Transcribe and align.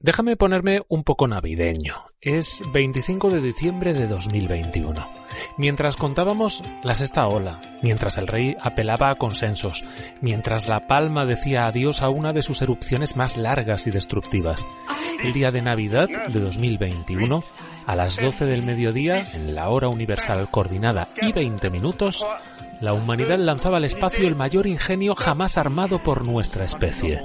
Déjame 0.00 0.36
ponerme 0.36 0.82
un 0.86 1.02
poco 1.02 1.26
navideño. 1.26 1.94
Es 2.20 2.62
25 2.72 3.30
de 3.30 3.40
diciembre 3.40 3.94
de 3.94 4.06
2021. 4.06 4.94
Mientras 5.56 5.96
contábamos 5.96 6.62
la 6.84 6.94
sexta 6.94 7.26
ola, 7.26 7.60
mientras 7.82 8.16
el 8.16 8.28
rey 8.28 8.56
apelaba 8.62 9.10
a 9.10 9.16
consensos, 9.16 9.84
mientras 10.20 10.68
la 10.68 10.86
palma 10.86 11.26
decía 11.26 11.66
adiós 11.66 12.00
a 12.02 12.10
una 12.10 12.32
de 12.32 12.42
sus 12.42 12.62
erupciones 12.62 13.16
más 13.16 13.36
largas 13.36 13.88
y 13.88 13.90
destructivas, 13.90 14.68
el 15.24 15.32
día 15.32 15.50
de 15.50 15.62
Navidad 15.62 16.08
de 16.28 16.38
2021, 16.38 17.42
a 17.88 17.96
las 17.96 18.20
12 18.20 18.44
del 18.44 18.62
mediodía, 18.62 19.24
en 19.32 19.54
la 19.54 19.70
hora 19.70 19.88
universal 19.88 20.50
coordinada 20.50 21.08
y 21.22 21.32
20 21.32 21.70
minutos, 21.70 22.22
la 22.82 22.92
humanidad 22.92 23.38
lanzaba 23.38 23.78
al 23.78 23.86
espacio 23.86 24.28
el 24.28 24.36
mayor 24.36 24.66
ingenio 24.66 25.14
jamás 25.14 25.56
armado 25.56 25.98
por 25.98 26.26
nuestra 26.26 26.66
especie. 26.66 27.22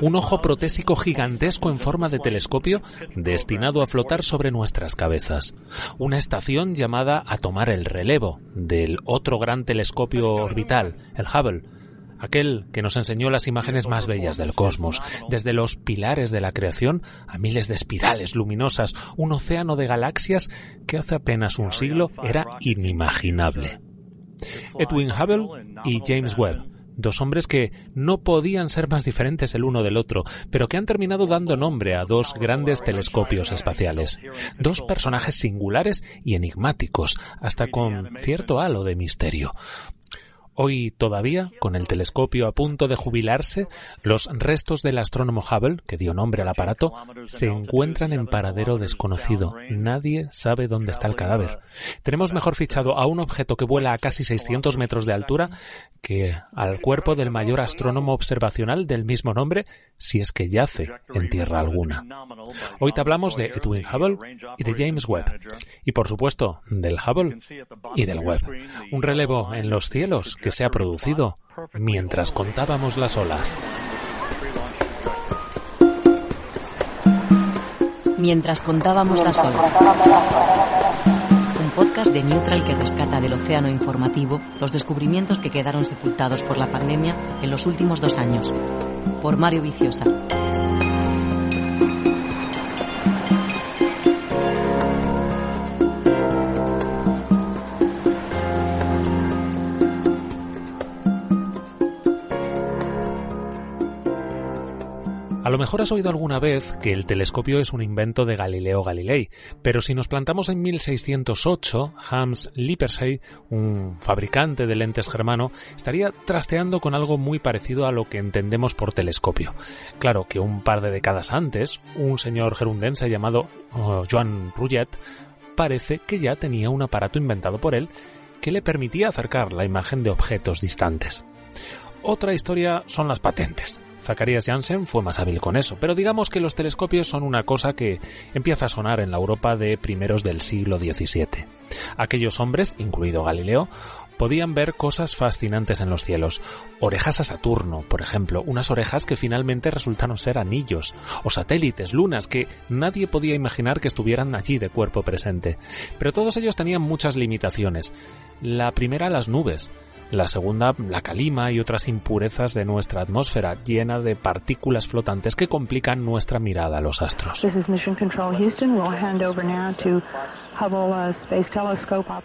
Un 0.00 0.16
ojo 0.16 0.40
protésico 0.40 0.96
gigantesco 0.96 1.68
en 1.68 1.78
forma 1.78 2.08
de 2.08 2.18
telescopio 2.18 2.80
destinado 3.14 3.82
a 3.82 3.86
flotar 3.86 4.24
sobre 4.24 4.50
nuestras 4.50 4.94
cabezas. 4.94 5.54
Una 5.98 6.16
estación 6.16 6.74
llamada 6.74 7.22
a 7.26 7.36
tomar 7.36 7.68
el 7.68 7.84
relevo 7.84 8.40
del 8.54 8.96
otro 9.04 9.38
gran 9.38 9.66
telescopio 9.66 10.32
orbital, 10.32 10.96
el 11.14 11.26
Hubble, 11.26 11.75
aquel 12.18 12.66
que 12.72 12.82
nos 12.82 12.96
enseñó 12.96 13.30
las 13.30 13.46
imágenes 13.46 13.88
más 13.88 14.06
bellas 14.06 14.36
del 14.36 14.54
cosmos, 14.54 15.02
desde 15.28 15.52
los 15.52 15.76
pilares 15.76 16.30
de 16.30 16.40
la 16.40 16.52
creación 16.52 17.02
a 17.26 17.38
miles 17.38 17.68
de 17.68 17.74
espirales 17.74 18.34
luminosas, 18.34 18.94
un 19.16 19.32
océano 19.32 19.76
de 19.76 19.86
galaxias 19.86 20.50
que 20.86 20.98
hace 20.98 21.14
apenas 21.14 21.58
un 21.58 21.72
siglo 21.72 22.10
era 22.22 22.44
inimaginable. 22.60 23.80
Edwin 24.78 25.10
Hubble 25.10 25.46
y 25.84 26.02
James 26.06 26.36
Webb, 26.36 26.64
dos 26.96 27.20
hombres 27.20 27.46
que 27.46 27.72
no 27.94 28.18
podían 28.18 28.68
ser 28.68 28.88
más 28.88 29.04
diferentes 29.04 29.54
el 29.54 29.64
uno 29.64 29.82
del 29.82 29.96
otro, 29.96 30.24
pero 30.50 30.68
que 30.68 30.76
han 30.76 30.86
terminado 30.86 31.26
dando 31.26 31.56
nombre 31.56 31.94
a 31.94 32.04
dos 32.04 32.34
grandes 32.38 32.82
telescopios 32.82 33.52
espaciales, 33.52 34.18
dos 34.58 34.82
personajes 34.82 35.36
singulares 35.36 36.02
y 36.24 36.34
enigmáticos, 36.34 37.16
hasta 37.40 37.68
con 37.70 38.10
cierto 38.18 38.60
halo 38.60 38.84
de 38.84 38.96
misterio. 38.96 39.52
Hoy 40.56 40.90
todavía, 40.90 41.50
con 41.58 41.76
el 41.76 41.86
telescopio 41.86 42.46
a 42.46 42.52
punto 42.52 42.88
de 42.88 42.96
jubilarse, 42.96 43.68
los 44.02 44.28
restos 44.32 44.80
del 44.82 44.98
astrónomo 44.98 45.42
Hubble, 45.42 45.82
que 45.86 45.98
dio 45.98 46.14
nombre 46.14 46.42
al 46.42 46.48
aparato, 46.48 46.92
se 47.26 47.46
encuentran 47.46 48.12
en 48.14 48.26
paradero 48.26 48.78
desconocido. 48.78 49.54
Nadie 49.70 50.28
sabe 50.30 50.66
dónde 50.66 50.92
está 50.92 51.08
el 51.08 51.16
cadáver. 51.16 51.60
Tenemos 52.02 52.32
mejor 52.32 52.54
fichado 52.54 52.98
a 52.98 53.06
un 53.06 53.20
objeto 53.20 53.56
que 53.56 53.66
vuela 53.66 53.92
a 53.92 53.98
casi 53.98 54.24
600 54.24 54.78
metros 54.78 55.04
de 55.04 55.12
altura 55.12 55.50
que 56.00 56.36
al 56.54 56.80
cuerpo 56.80 57.16
del 57.16 57.30
mayor 57.30 57.60
astrónomo 57.60 58.14
observacional 58.14 58.86
del 58.86 59.04
mismo 59.04 59.34
nombre, 59.34 59.66
si 59.98 60.20
es 60.20 60.32
que 60.32 60.48
yace 60.48 60.88
en 61.12 61.28
tierra 61.28 61.60
alguna. 61.60 62.04
Hoy 62.78 62.92
te 62.92 63.00
hablamos 63.00 63.36
de 63.36 63.46
Edwin 63.46 63.84
Hubble 63.84 64.36
y 64.56 64.64
de 64.64 64.72
James 64.72 65.06
Webb. 65.08 65.24
Y 65.84 65.92
por 65.92 66.08
supuesto, 66.08 66.60
del 66.70 66.96
Hubble 66.96 67.38
y 67.96 68.04
del 68.04 68.20
Webb. 68.20 68.42
Un 68.92 69.02
relevo 69.02 69.52
en 69.52 69.68
los 69.68 69.88
cielos 69.90 70.36
que 70.46 70.52
se 70.52 70.64
ha 70.64 70.70
producido 70.70 71.34
mientras 71.74 72.30
contábamos 72.30 72.96
las 72.96 73.16
olas. 73.16 73.56
Mientras 78.16 78.62
contábamos 78.62 79.24
las 79.24 79.42
olas. 79.42 79.74
Un 81.58 81.70
podcast 81.74 82.12
de 82.12 82.22
Neutral 82.22 82.62
que 82.62 82.76
rescata 82.76 83.20
del 83.20 83.32
océano 83.32 83.68
informativo 83.68 84.40
los 84.60 84.70
descubrimientos 84.70 85.40
que 85.40 85.50
quedaron 85.50 85.84
sepultados 85.84 86.44
por 86.44 86.58
la 86.58 86.70
pandemia 86.70 87.16
en 87.42 87.50
los 87.50 87.66
últimos 87.66 88.00
dos 88.00 88.16
años. 88.16 88.52
Por 89.20 89.38
Mario 89.38 89.62
Viciosa. 89.62 90.04
A 105.46 105.48
lo 105.48 105.58
mejor 105.58 105.80
has 105.80 105.92
oído 105.92 106.10
alguna 106.10 106.40
vez 106.40 106.76
que 106.82 106.92
el 106.92 107.06
telescopio 107.06 107.60
es 107.60 107.72
un 107.72 107.80
invento 107.80 108.24
de 108.24 108.34
Galileo 108.34 108.82
Galilei, 108.82 109.28
pero 109.62 109.80
si 109.80 109.94
nos 109.94 110.08
plantamos 110.08 110.48
en 110.48 110.60
1608, 110.60 111.94
Hans 112.10 112.50
Lippershey, 112.56 113.20
un 113.50 113.96
fabricante 114.00 114.66
de 114.66 114.74
lentes 114.74 115.08
germano, 115.08 115.52
estaría 115.76 116.12
trasteando 116.24 116.80
con 116.80 116.96
algo 116.96 117.16
muy 117.16 117.38
parecido 117.38 117.86
a 117.86 117.92
lo 117.92 118.08
que 118.08 118.18
entendemos 118.18 118.74
por 118.74 118.92
telescopio. 118.92 119.54
Claro 120.00 120.26
que 120.28 120.40
un 120.40 120.64
par 120.64 120.80
de 120.80 120.90
décadas 120.90 121.32
antes, 121.32 121.80
un 121.94 122.18
señor 122.18 122.56
gerundense 122.56 123.08
llamado 123.08 123.46
oh, 123.70 124.02
Joan 124.10 124.50
Rullet 124.56 124.88
parece 125.54 126.00
que 126.00 126.18
ya 126.18 126.34
tenía 126.34 126.70
un 126.70 126.82
aparato 126.82 127.20
inventado 127.20 127.58
por 127.58 127.76
él 127.76 127.88
que 128.40 128.50
le 128.50 128.62
permitía 128.62 129.10
acercar 129.10 129.52
la 129.52 129.64
imagen 129.64 130.02
de 130.02 130.10
objetos 130.10 130.60
distantes. 130.60 131.24
Otra 132.02 132.34
historia 132.34 132.82
son 132.86 133.06
las 133.06 133.20
patentes. 133.20 133.78
Zacharias 134.06 134.46
Janssen 134.46 134.86
fue 134.86 135.02
más 135.02 135.18
hábil 135.18 135.40
con 135.40 135.56
eso, 135.56 135.76
pero 135.80 135.94
digamos 135.94 136.30
que 136.30 136.40
los 136.40 136.54
telescopios 136.54 137.08
son 137.08 137.22
una 137.22 137.42
cosa 137.42 137.74
que 137.74 138.00
empieza 138.34 138.66
a 138.66 138.70
sonar 138.70 139.00
en 139.00 139.10
la 139.10 139.18
Europa 139.18 139.56
de 139.56 139.76
primeros 139.76 140.22
del 140.22 140.40
siglo 140.40 140.78
XVII. 140.78 141.44
Aquellos 141.96 142.40
hombres, 142.40 142.74
incluido 142.78 143.24
Galileo, 143.24 143.68
podían 144.16 144.54
ver 144.54 144.74
cosas 144.74 145.16
fascinantes 145.16 145.80
en 145.80 145.90
los 145.90 146.04
cielos. 146.04 146.40
Orejas 146.80 147.20
a 147.20 147.24
Saturno, 147.24 147.82
por 147.82 148.02
ejemplo, 148.02 148.42
unas 148.46 148.70
orejas 148.70 149.06
que 149.06 149.16
finalmente 149.16 149.70
resultaron 149.70 150.18
ser 150.18 150.38
anillos, 150.38 150.94
o 151.24 151.30
satélites, 151.30 151.92
lunas, 151.92 152.28
que 152.28 152.48
nadie 152.68 153.06
podía 153.06 153.34
imaginar 153.34 153.80
que 153.80 153.88
estuvieran 153.88 154.34
allí 154.34 154.58
de 154.58 154.70
cuerpo 154.70 155.02
presente. 155.02 155.58
Pero 155.98 156.12
todos 156.12 156.36
ellos 156.36 156.56
tenían 156.56 156.82
muchas 156.82 157.16
limitaciones. 157.16 157.92
La 158.42 158.70
primera, 158.72 159.08
las 159.08 159.28
nubes. 159.28 159.72
La 160.10 160.28
segunda, 160.28 160.72
la 160.78 161.00
calima 161.00 161.50
y 161.50 161.58
otras 161.58 161.88
impurezas 161.88 162.54
de 162.54 162.64
nuestra 162.64 163.02
atmósfera, 163.02 163.56
llena 163.64 163.98
de 163.98 164.14
partículas 164.14 164.86
flotantes 164.86 165.34
que 165.34 165.48
complican 165.48 166.04
nuestra 166.04 166.38
mirada 166.38 166.78
a 166.78 166.80
los 166.80 167.02
astros. 167.02 167.44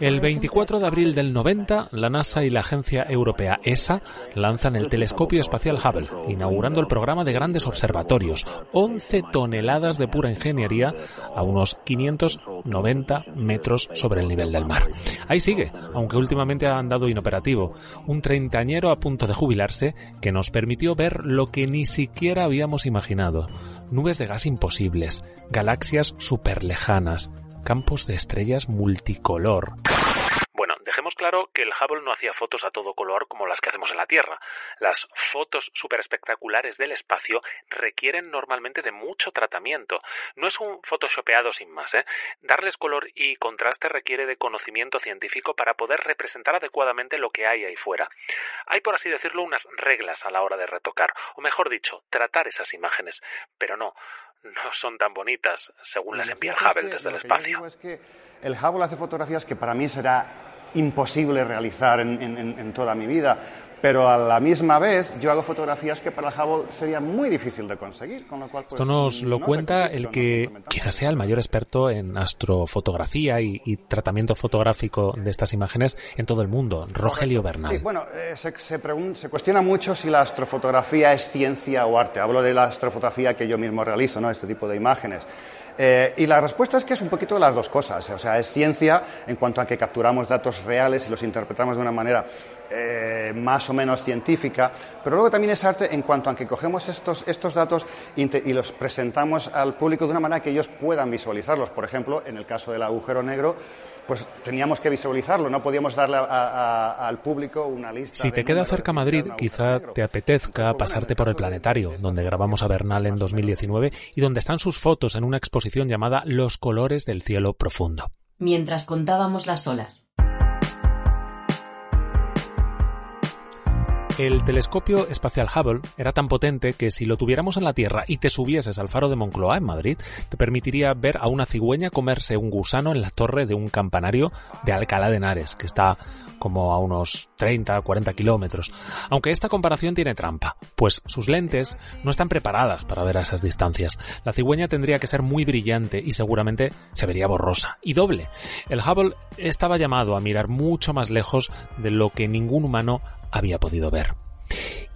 El 0.00 0.20
24 0.20 0.80
de 0.80 0.86
abril 0.86 1.14
del 1.14 1.32
90, 1.32 1.88
la 1.92 2.08
NASA 2.08 2.44
y 2.44 2.50
la 2.50 2.60
agencia 2.60 3.04
europea 3.08 3.58
ESA 3.62 4.02
lanzan 4.34 4.76
el 4.76 4.88
telescopio 4.88 5.40
espacial 5.40 5.76
Hubble, 5.76 6.08
inaugurando 6.28 6.80
el 6.80 6.86
programa 6.86 7.24
de 7.24 7.32
grandes 7.32 7.66
observatorios, 7.66 8.46
11 8.72 9.22
toneladas 9.32 9.98
de 9.98 10.08
pura 10.08 10.30
ingeniería 10.30 10.94
a 11.34 11.42
unos 11.42 11.76
590 11.84 13.24
metros 13.36 13.88
sobre 13.92 14.22
el 14.22 14.28
nivel 14.28 14.52
del 14.52 14.66
mar. 14.66 14.88
Ahí 15.28 15.40
sigue, 15.40 15.72
aunque 15.94 16.16
últimamente 16.16 16.66
ha 16.66 16.78
andado 16.78 17.08
inoperativo, 17.08 17.72
un 18.06 18.22
treintañero 18.22 18.90
a 18.90 18.96
punto 18.96 19.26
de 19.26 19.34
jubilarse 19.34 19.94
que 20.20 20.32
nos 20.32 20.50
permitió 20.50 20.94
ver 20.94 21.20
lo 21.24 21.50
que 21.50 21.66
ni 21.66 21.86
siquiera 21.86 22.44
habíamos 22.44 22.86
imaginado. 22.86 23.46
Nubes 23.90 24.18
de 24.18 24.26
gas 24.26 24.46
imposibles, 24.46 25.24
galaxias 25.50 26.14
superlejanas, 26.18 27.30
campos 27.62 28.06
de 28.06 28.14
estrellas 28.14 28.68
multicolor. 28.68 29.74
Claro 31.14 31.50
que 31.52 31.62
el 31.62 31.70
Hubble 31.70 32.02
no 32.02 32.12
hacía 32.12 32.32
fotos 32.32 32.64
a 32.64 32.70
todo 32.70 32.94
color 32.94 33.28
como 33.28 33.46
las 33.46 33.60
que 33.60 33.68
hacemos 33.68 33.90
en 33.90 33.96
la 33.96 34.06
Tierra. 34.06 34.40
Las 34.78 35.08
fotos 35.14 35.70
super 35.74 36.00
espectaculares 36.00 36.78
del 36.78 36.92
espacio 36.92 37.40
requieren 37.68 38.30
normalmente 38.30 38.82
de 38.82 38.92
mucho 38.92 39.32
tratamiento. 39.32 40.00
No 40.36 40.46
es 40.46 40.60
un 40.60 40.80
photoshopeado 40.82 41.52
sin 41.52 41.70
más, 41.70 41.94
¿eh? 41.94 42.04
Darles 42.40 42.76
color 42.76 43.08
y 43.14 43.36
contraste 43.36 43.88
requiere 43.88 44.26
de 44.26 44.36
conocimiento 44.36 44.98
científico 44.98 45.54
para 45.54 45.74
poder 45.74 46.00
representar 46.00 46.56
adecuadamente 46.56 47.18
lo 47.18 47.30
que 47.30 47.46
hay 47.46 47.64
ahí 47.64 47.76
fuera. 47.76 48.08
Hay, 48.66 48.80
por 48.80 48.94
así 48.94 49.10
decirlo, 49.10 49.42
unas 49.42 49.68
reglas 49.76 50.24
a 50.26 50.30
la 50.30 50.42
hora 50.42 50.56
de 50.56 50.66
retocar, 50.66 51.12
o 51.36 51.40
mejor 51.40 51.68
dicho, 51.68 52.04
tratar 52.10 52.48
esas 52.48 52.74
imágenes. 52.74 53.22
Pero 53.58 53.76
no, 53.76 53.94
no 54.42 54.72
son 54.72 54.98
tan 54.98 55.14
bonitas 55.14 55.72
según 55.80 56.16
las 56.16 56.30
envía 56.30 56.52
el 56.52 56.66
Hubble 56.66 56.90
desde 56.90 57.10
el 57.10 57.16
espacio. 57.16 57.66
Es 57.66 57.76
que 57.76 58.00
el 58.42 58.54
Hubble 58.54 58.84
hace 58.84 58.96
fotografías 58.96 59.44
que 59.44 59.56
para 59.56 59.74
mí 59.74 59.88
será 59.88 60.51
imposible 60.74 61.44
realizar 61.44 62.00
en, 62.00 62.20
en, 62.22 62.58
en, 62.58 62.72
toda 62.72 62.94
mi 62.94 63.06
vida, 63.06 63.38
pero 63.80 64.08
a 64.08 64.16
la 64.16 64.38
misma 64.38 64.78
vez 64.78 65.18
yo 65.20 65.30
hago 65.30 65.42
fotografías 65.42 66.00
que 66.00 66.12
para 66.12 66.28
el 66.28 66.34
Hubble 66.34 66.70
sería 66.70 67.00
muy 67.00 67.28
difícil 67.28 67.66
de 67.66 67.76
conseguir. 67.76 68.26
Con 68.26 68.40
lo 68.40 68.48
cual, 68.48 68.64
pues, 68.64 68.74
Esto 68.74 68.84
nos 68.84 69.22
lo 69.22 69.40
no 69.40 69.44
cuenta 69.44 69.86
el 69.86 70.08
que 70.08 70.48
quizás 70.68 70.94
sea 70.94 71.10
el 71.10 71.16
mayor 71.16 71.38
experto 71.38 71.90
en 71.90 72.16
astrofotografía 72.16 73.40
y, 73.40 73.60
y, 73.64 73.76
tratamiento 73.76 74.34
fotográfico 74.36 75.14
de 75.16 75.30
estas 75.30 75.52
imágenes 75.52 75.98
en 76.16 76.26
todo 76.26 76.42
el 76.42 76.48
mundo, 76.48 76.86
Rogelio 76.92 77.42
Bernal. 77.42 77.72
Sí, 77.72 77.78
bueno, 77.78 78.04
eh, 78.14 78.36
se, 78.36 78.52
se, 78.52 78.80
se, 79.14 79.28
cuestiona 79.28 79.62
mucho 79.62 79.96
si 79.96 80.08
la 80.08 80.20
astrofotografía 80.20 81.12
es 81.12 81.28
ciencia 81.28 81.84
o 81.86 81.98
arte. 81.98 82.20
Hablo 82.20 82.40
de 82.40 82.54
la 82.54 82.64
astrofotografía 82.64 83.34
que 83.34 83.48
yo 83.48 83.58
mismo 83.58 83.84
realizo, 83.84 84.20
¿no? 84.20 84.30
este 84.30 84.46
tipo 84.46 84.68
de 84.68 84.76
imágenes. 84.76 85.26
Eh, 85.76 86.14
y 86.18 86.26
la 86.26 86.40
respuesta 86.40 86.76
es 86.76 86.84
que 86.84 86.94
es 86.94 87.00
un 87.00 87.08
poquito 87.08 87.34
de 87.34 87.40
las 87.40 87.54
dos 87.54 87.68
cosas. 87.68 88.08
O 88.10 88.18
sea, 88.18 88.38
es 88.38 88.50
ciencia 88.50 89.02
en 89.26 89.36
cuanto 89.36 89.60
a 89.60 89.66
que 89.66 89.78
capturamos 89.78 90.28
datos 90.28 90.64
reales 90.64 91.06
y 91.06 91.10
los 91.10 91.22
interpretamos 91.22 91.76
de 91.76 91.82
una 91.82 91.92
manera 91.92 92.26
eh, 92.70 93.32
más 93.34 93.68
o 93.68 93.74
menos 93.74 94.02
científica, 94.02 94.72
pero 95.04 95.16
luego 95.16 95.30
también 95.30 95.52
es 95.52 95.62
arte 95.62 95.94
en 95.94 96.00
cuanto 96.00 96.30
a 96.30 96.36
que 96.36 96.46
cogemos 96.46 96.88
estos, 96.88 97.22
estos 97.26 97.52
datos 97.52 97.86
y 98.16 98.52
los 98.52 98.72
presentamos 98.72 99.48
al 99.48 99.74
público 99.74 100.06
de 100.06 100.12
una 100.12 100.20
manera 100.20 100.42
que 100.42 100.50
ellos 100.50 100.68
puedan 100.68 101.10
visualizarlos. 101.10 101.68
Por 101.70 101.84
ejemplo, 101.84 102.22
en 102.24 102.38
el 102.38 102.46
caso 102.46 102.72
del 102.72 102.82
agujero 102.82 103.22
negro, 103.22 103.56
pues 104.06 104.26
teníamos 104.42 104.80
que 104.80 104.90
visualizarlo, 104.90 105.48
no 105.48 105.62
podíamos 105.62 105.94
darle 105.94 106.16
al 106.18 107.18
público 107.18 107.66
una 107.66 107.92
lista. 107.92 108.16
Si 108.16 108.30
te 108.30 108.44
queda 108.44 108.64
cerca 108.64 108.92
Madrid, 108.92 109.26
quizá 109.36 109.80
te 109.80 110.02
apetezca 110.02 110.74
pasarte 110.74 111.14
por 111.14 111.28
el 111.28 111.34
planetario, 111.34 111.92
donde 111.98 112.22
grabamos 112.22 112.62
a 112.62 112.68
Bernal 112.68 113.06
en 113.06 113.16
2019 113.16 113.92
y 114.14 114.20
donde 114.20 114.40
están 114.40 114.58
sus 114.58 114.78
fotos 114.78 115.16
en 115.16 115.24
una 115.24 115.36
exposición 115.36 115.88
llamada 115.88 116.22
Los 116.24 116.58
colores 116.58 117.04
del 117.04 117.22
cielo 117.22 117.54
profundo. 117.54 118.10
Mientras 118.38 118.86
contábamos 118.86 119.46
las 119.46 119.66
olas. 119.68 120.11
El 124.18 124.44
telescopio 124.44 125.08
espacial 125.08 125.48
Hubble 125.48 125.80
era 125.96 126.12
tan 126.12 126.28
potente 126.28 126.74
que 126.74 126.90
si 126.90 127.06
lo 127.06 127.16
tuviéramos 127.16 127.56
en 127.56 127.64
la 127.64 127.72
Tierra 127.72 128.04
y 128.06 128.18
te 128.18 128.28
subieses 128.28 128.78
al 128.78 128.88
faro 128.88 129.08
de 129.08 129.16
Moncloa 129.16 129.56
en 129.56 129.64
Madrid, 129.64 129.98
te 130.28 130.36
permitiría 130.36 130.92
ver 130.94 131.16
a 131.18 131.28
una 131.28 131.46
cigüeña 131.46 131.88
comerse 131.88 132.36
un 132.36 132.50
gusano 132.50 132.92
en 132.92 133.00
la 133.00 133.10
torre 133.10 133.46
de 133.46 133.54
un 133.54 133.68
campanario 133.68 134.30
de 134.64 134.72
Alcalá 134.72 135.08
de 135.08 135.16
Henares, 135.16 135.56
que 135.56 135.64
está 135.64 135.96
como 136.42 136.72
a 136.72 136.78
unos 136.80 137.30
30, 137.36 137.80
40 137.82 138.14
kilómetros. 138.14 138.72
Aunque 139.10 139.30
esta 139.30 139.48
comparación 139.48 139.94
tiene 139.94 140.16
trampa, 140.16 140.56
pues 140.74 141.00
sus 141.06 141.28
lentes 141.28 141.76
no 142.02 142.10
están 142.10 142.28
preparadas 142.28 142.84
para 142.84 143.04
ver 143.04 143.16
a 143.16 143.20
esas 143.20 143.42
distancias. 143.42 143.96
La 144.24 144.32
cigüeña 144.32 144.66
tendría 144.66 144.98
que 144.98 145.06
ser 145.06 145.22
muy 145.22 145.44
brillante 145.44 146.02
y 146.04 146.14
seguramente 146.14 146.72
se 146.94 147.06
vería 147.06 147.28
borrosa. 147.28 147.78
Y 147.80 147.92
doble. 147.92 148.28
El 148.68 148.80
Hubble 148.80 149.14
estaba 149.36 149.76
llamado 149.76 150.16
a 150.16 150.20
mirar 150.20 150.48
mucho 150.48 150.92
más 150.92 151.10
lejos 151.10 151.48
de 151.78 151.92
lo 151.92 152.10
que 152.10 152.26
ningún 152.26 152.64
humano 152.64 153.02
había 153.30 153.60
podido 153.60 153.92
ver. 153.92 154.16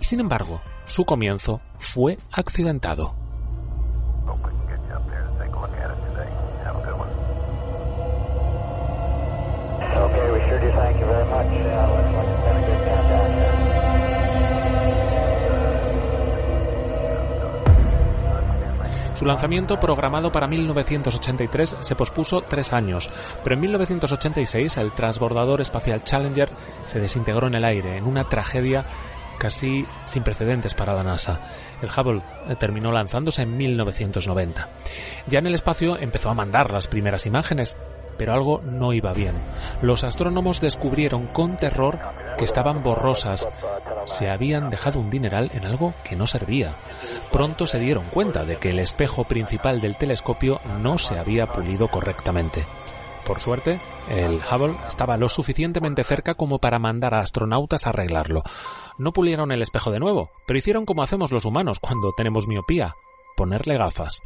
Y 0.01 0.03
sin 0.03 0.19
embargo, 0.19 0.61
su 0.87 1.05
comienzo 1.05 1.61
fue 1.79 2.19
accidentado. 2.33 3.26
Su 19.17 19.25
lanzamiento, 19.25 19.81
programado 19.81 20.31
para 20.31 20.47
1983, 20.47 21.79
se 21.81 21.97
pospuso 21.97 22.43
tres 22.43 22.75
años, 22.75 23.09
pero 23.43 23.55
en 23.55 23.63
1986 23.63 24.77
el 24.77 24.93
transbordador 24.93 25.63
espacial 25.63 26.05
Challenger 26.05 26.51
se 26.85 27.01
desintegró 27.01 27.47
en 27.47 27.55
el 27.55 27.65
aire 27.65 27.97
en 27.97 28.05
una 28.05 28.25
tragedia 28.25 28.85
casi 29.39 29.87
sin 30.05 30.23
precedentes 30.23 30.75
para 30.75 30.93
la 30.93 31.03
NASA. 31.03 31.41
El 31.81 31.89
Hubble 31.89 32.23
eh, 32.47 32.57
terminó 32.57 32.93
lanzándose 32.93 33.41
en 33.41 33.57
1990. 33.57 34.69
Ya 35.29 35.39
en 35.39 35.47
el 35.47 35.55
espacio 35.55 35.97
empezó 35.99 36.29
a 36.29 36.35
mandar 36.35 36.71
las 36.71 36.87
primeras 36.87 37.25
imágenes, 37.25 37.79
pero 38.17 38.33
algo 38.33 38.61
no 38.63 38.93
iba 38.93 39.13
bien. 39.13 39.35
Los 39.83 40.05
astrónomos 40.05 40.61
descubrieron 40.61 41.27
con 41.29 41.57
terror 41.57 41.99
que 42.37 42.45
estaban 42.45 42.83
borrosas. 42.83 43.49
Se 44.05 44.29
habían 44.29 44.71
dejado 44.71 45.01
un 45.01 45.11
dineral 45.11 45.51
en 45.55 45.65
algo 45.65 45.95
que 46.05 46.17
no 46.17 46.27
servía. 46.27 46.77
Pronto 47.33 47.67
se 47.67 47.79
dieron 47.79 48.05
cuenta 48.11 48.45
de 48.45 48.57
que 48.57 48.71
el 48.71 48.79
espejo 48.79 49.25
principal 49.25 49.81
del 49.81 49.97
telescopio 49.97 50.61
no 50.81 50.99
se 50.99 51.19
había 51.19 51.47
pulido 51.47 51.89
correctamente. 51.89 52.67
Por 53.27 53.41
suerte, 53.41 53.81
el 54.09 54.37
Hubble 54.37 54.77
estaba 54.87 55.17
lo 55.17 55.29
suficientemente 55.29 56.05
cerca 56.05 56.35
como 56.35 56.61
para 56.61 56.79
mandar 56.79 57.13
a 57.15 57.21
astronautas 57.21 57.87
a 57.87 57.91
arreglarlo. 57.91 58.45
No 58.99 59.13
pulieron 59.13 59.51
el 59.51 59.63
espejo 59.63 59.91
de 59.91 59.99
nuevo, 59.99 60.31
pero 60.47 60.59
hicieron 60.59 60.87
como 60.87 61.03
hacemos 61.03 61.33
los 61.33 61.45
humanos 61.45 61.81
cuando 61.81 62.13
tenemos 62.17 62.47
miopía, 62.47 62.95
ponerle 63.37 63.77
gafas. 63.77 64.23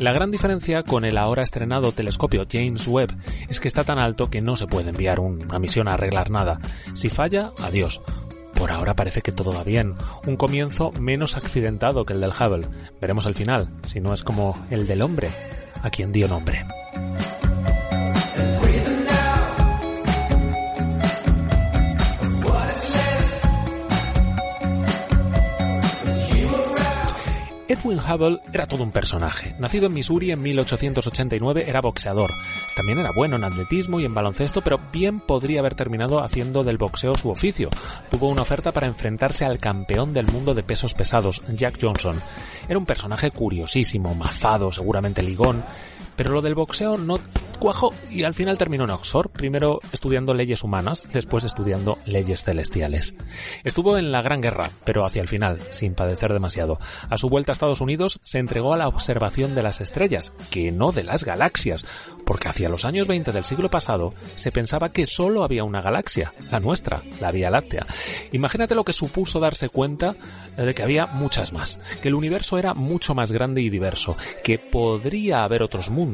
La 0.00 0.12
gran 0.12 0.30
diferencia 0.30 0.82
con 0.82 1.04
el 1.04 1.18
ahora 1.18 1.42
estrenado 1.42 1.92
telescopio 1.92 2.46
James 2.50 2.88
Webb 2.88 3.16
es 3.48 3.60
que 3.60 3.68
está 3.68 3.84
tan 3.84 3.98
alto 3.98 4.30
que 4.30 4.40
no 4.40 4.56
se 4.56 4.66
puede 4.66 4.90
enviar 4.90 5.20
una 5.20 5.58
misión 5.58 5.86
a 5.86 5.92
arreglar 5.92 6.30
nada. 6.30 6.58
Si 6.94 7.10
falla, 7.10 7.52
adiós. 7.60 8.00
Por 8.54 8.72
ahora 8.72 8.96
parece 8.96 9.20
que 9.20 9.30
todo 9.30 9.52
va 9.52 9.62
bien. 9.62 9.94
Un 10.26 10.36
comienzo 10.36 10.90
menos 10.98 11.36
accidentado 11.36 12.04
que 12.04 12.14
el 12.14 12.20
del 12.20 12.32
Hubble. 12.32 12.66
Veremos 13.00 13.26
el 13.26 13.36
final, 13.36 13.70
si 13.84 14.00
no 14.00 14.12
es 14.12 14.24
como 14.24 14.66
el 14.70 14.88
del 14.88 15.02
hombre, 15.02 15.30
a 15.80 15.90
quien 15.90 16.10
dio 16.10 16.26
nombre. 16.26 16.64
Edwin 27.78 28.00
Hubble 28.00 28.40
era 28.52 28.66
todo 28.66 28.82
un 28.82 28.90
personaje. 28.90 29.54
Nacido 29.60 29.86
en 29.86 29.92
Missouri 29.92 30.32
en 30.32 30.42
1889, 30.42 31.64
era 31.68 31.80
boxeador. 31.80 32.32
También 32.74 32.98
era 32.98 33.12
bueno 33.12 33.36
en 33.36 33.44
atletismo 33.44 34.00
y 34.00 34.04
en 34.04 34.14
baloncesto, 34.14 34.62
pero 34.62 34.80
bien 34.92 35.20
podría 35.20 35.60
haber 35.60 35.76
terminado 35.76 36.20
haciendo 36.22 36.64
del 36.64 36.76
boxeo 36.76 37.14
su 37.14 37.30
oficio. 37.30 37.70
Tuvo 38.10 38.30
una 38.30 38.42
oferta 38.42 38.72
para 38.72 38.88
enfrentarse 38.88 39.44
al 39.44 39.58
campeón 39.58 40.12
del 40.12 40.26
mundo 40.26 40.54
de 40.54 40.64
pesos 40.64 40.94
pesados, 40.94 41.40
Jack 41.50 41.78
Johnson. 41.80 42.20
Era 42.68 42.78
un 42.78 42.86
personaje 42.86 43.30
curiosísimo, 43.30 44.12
mazado, 44.14 44.72
seguramente 44.72 45.22
ligón, 45.22 45.62
pero 46.18 46.32
lo 46.32 46.42
del 46.42 46.56
boxeo 46.56 46.96
no 46.96 47.16
cuajó 47.60 47.90
y 48.10 48.24
al 48.24 48.34
final 48.34 48.58
terminó 48.58 48.84
en 48.84 48.90
Oxford, 48.90 49.30
primero 49.30 49.78
estudiando 49.92 50.34
leyes 50.34 50.64
humanas, 50.64 51.08
después 51.12 51.44
estudiando 51.44 51.96
leyes 52.06 52.42
celestiales. 52.42 53.14
Estuvo 53.62 53.96
en 53.96 54.10
la 54.10 54.20
Gran 54.20 54.40
Guerra, 54.40 54.70
pero 54.84 55.04
hacia 55.04 55.22
el 55.22 55.28
final, 55.28 55.60
sin 55.70 55.94
padecer 55.94 56.32
demasiado. 56.32 56.78
A 57.08 57.18
su 57.18 57.28
vuelta 57.28 57.52
a 57.52 57.54
Estados 57.54 57.80
Unidos 57.80 58.20
se 58.24 58.40
entregó 58.40 58.74
a 58.74 58.76
la 58.76 58.88
observación 58.88 59.54
de 59.54 59.62
las 59.62 59.80
estrellas, 59.80 60.32
que 60.50 60.72
no 60.72 60.90
de 60.90 61.04
las 61.04 61.24
galaxias, 61.24 61.86
porque 62.26 62.48
hacia 62.48 62.68
los 62.68 62.84
años 62.84 63.06
20 63.06 63.30
del 63.30 63.44
siglo 63.44 63.70
pasado 63.70 64.12
se 64.34 64.50
pensaba 64.50 64.90
que 64.90 65.06
solo 65.06 65.44
había 65.44 65.62
una 65.62 65.80
galaxia, 65.80 66.34
la 66.50 66.58
nuestra, 66.58 67.02
la 67.20 67.30
Vía 67.30 67.50
Láctea. 67.50 67.86
Imagínate 68.32 68.74
lo 68.74 68.84
que 68.84 68.92
supuso 68.92 69.38
darse 69.38 69.68
cuenta 69.68 70.16
de 70.56 70.74
que 70.74 70.82
había 70.82 71.06
muchas 71.06 71.52
más, 71.52 71.78
que 72.02 72.08
el 72.08 72.14
universo 72.14 72.58
era 72.58 72.74
mucho 72.74 73.14
más 73.14 73.30
grande 73.30 73.62
y 73.62 73.70
diverso, 73.70 74.16
que 74.42 74.58
podría 74.58 75.44
haber 75.44 75.62
otros 75.62 75.90
mundos 75.90 76.07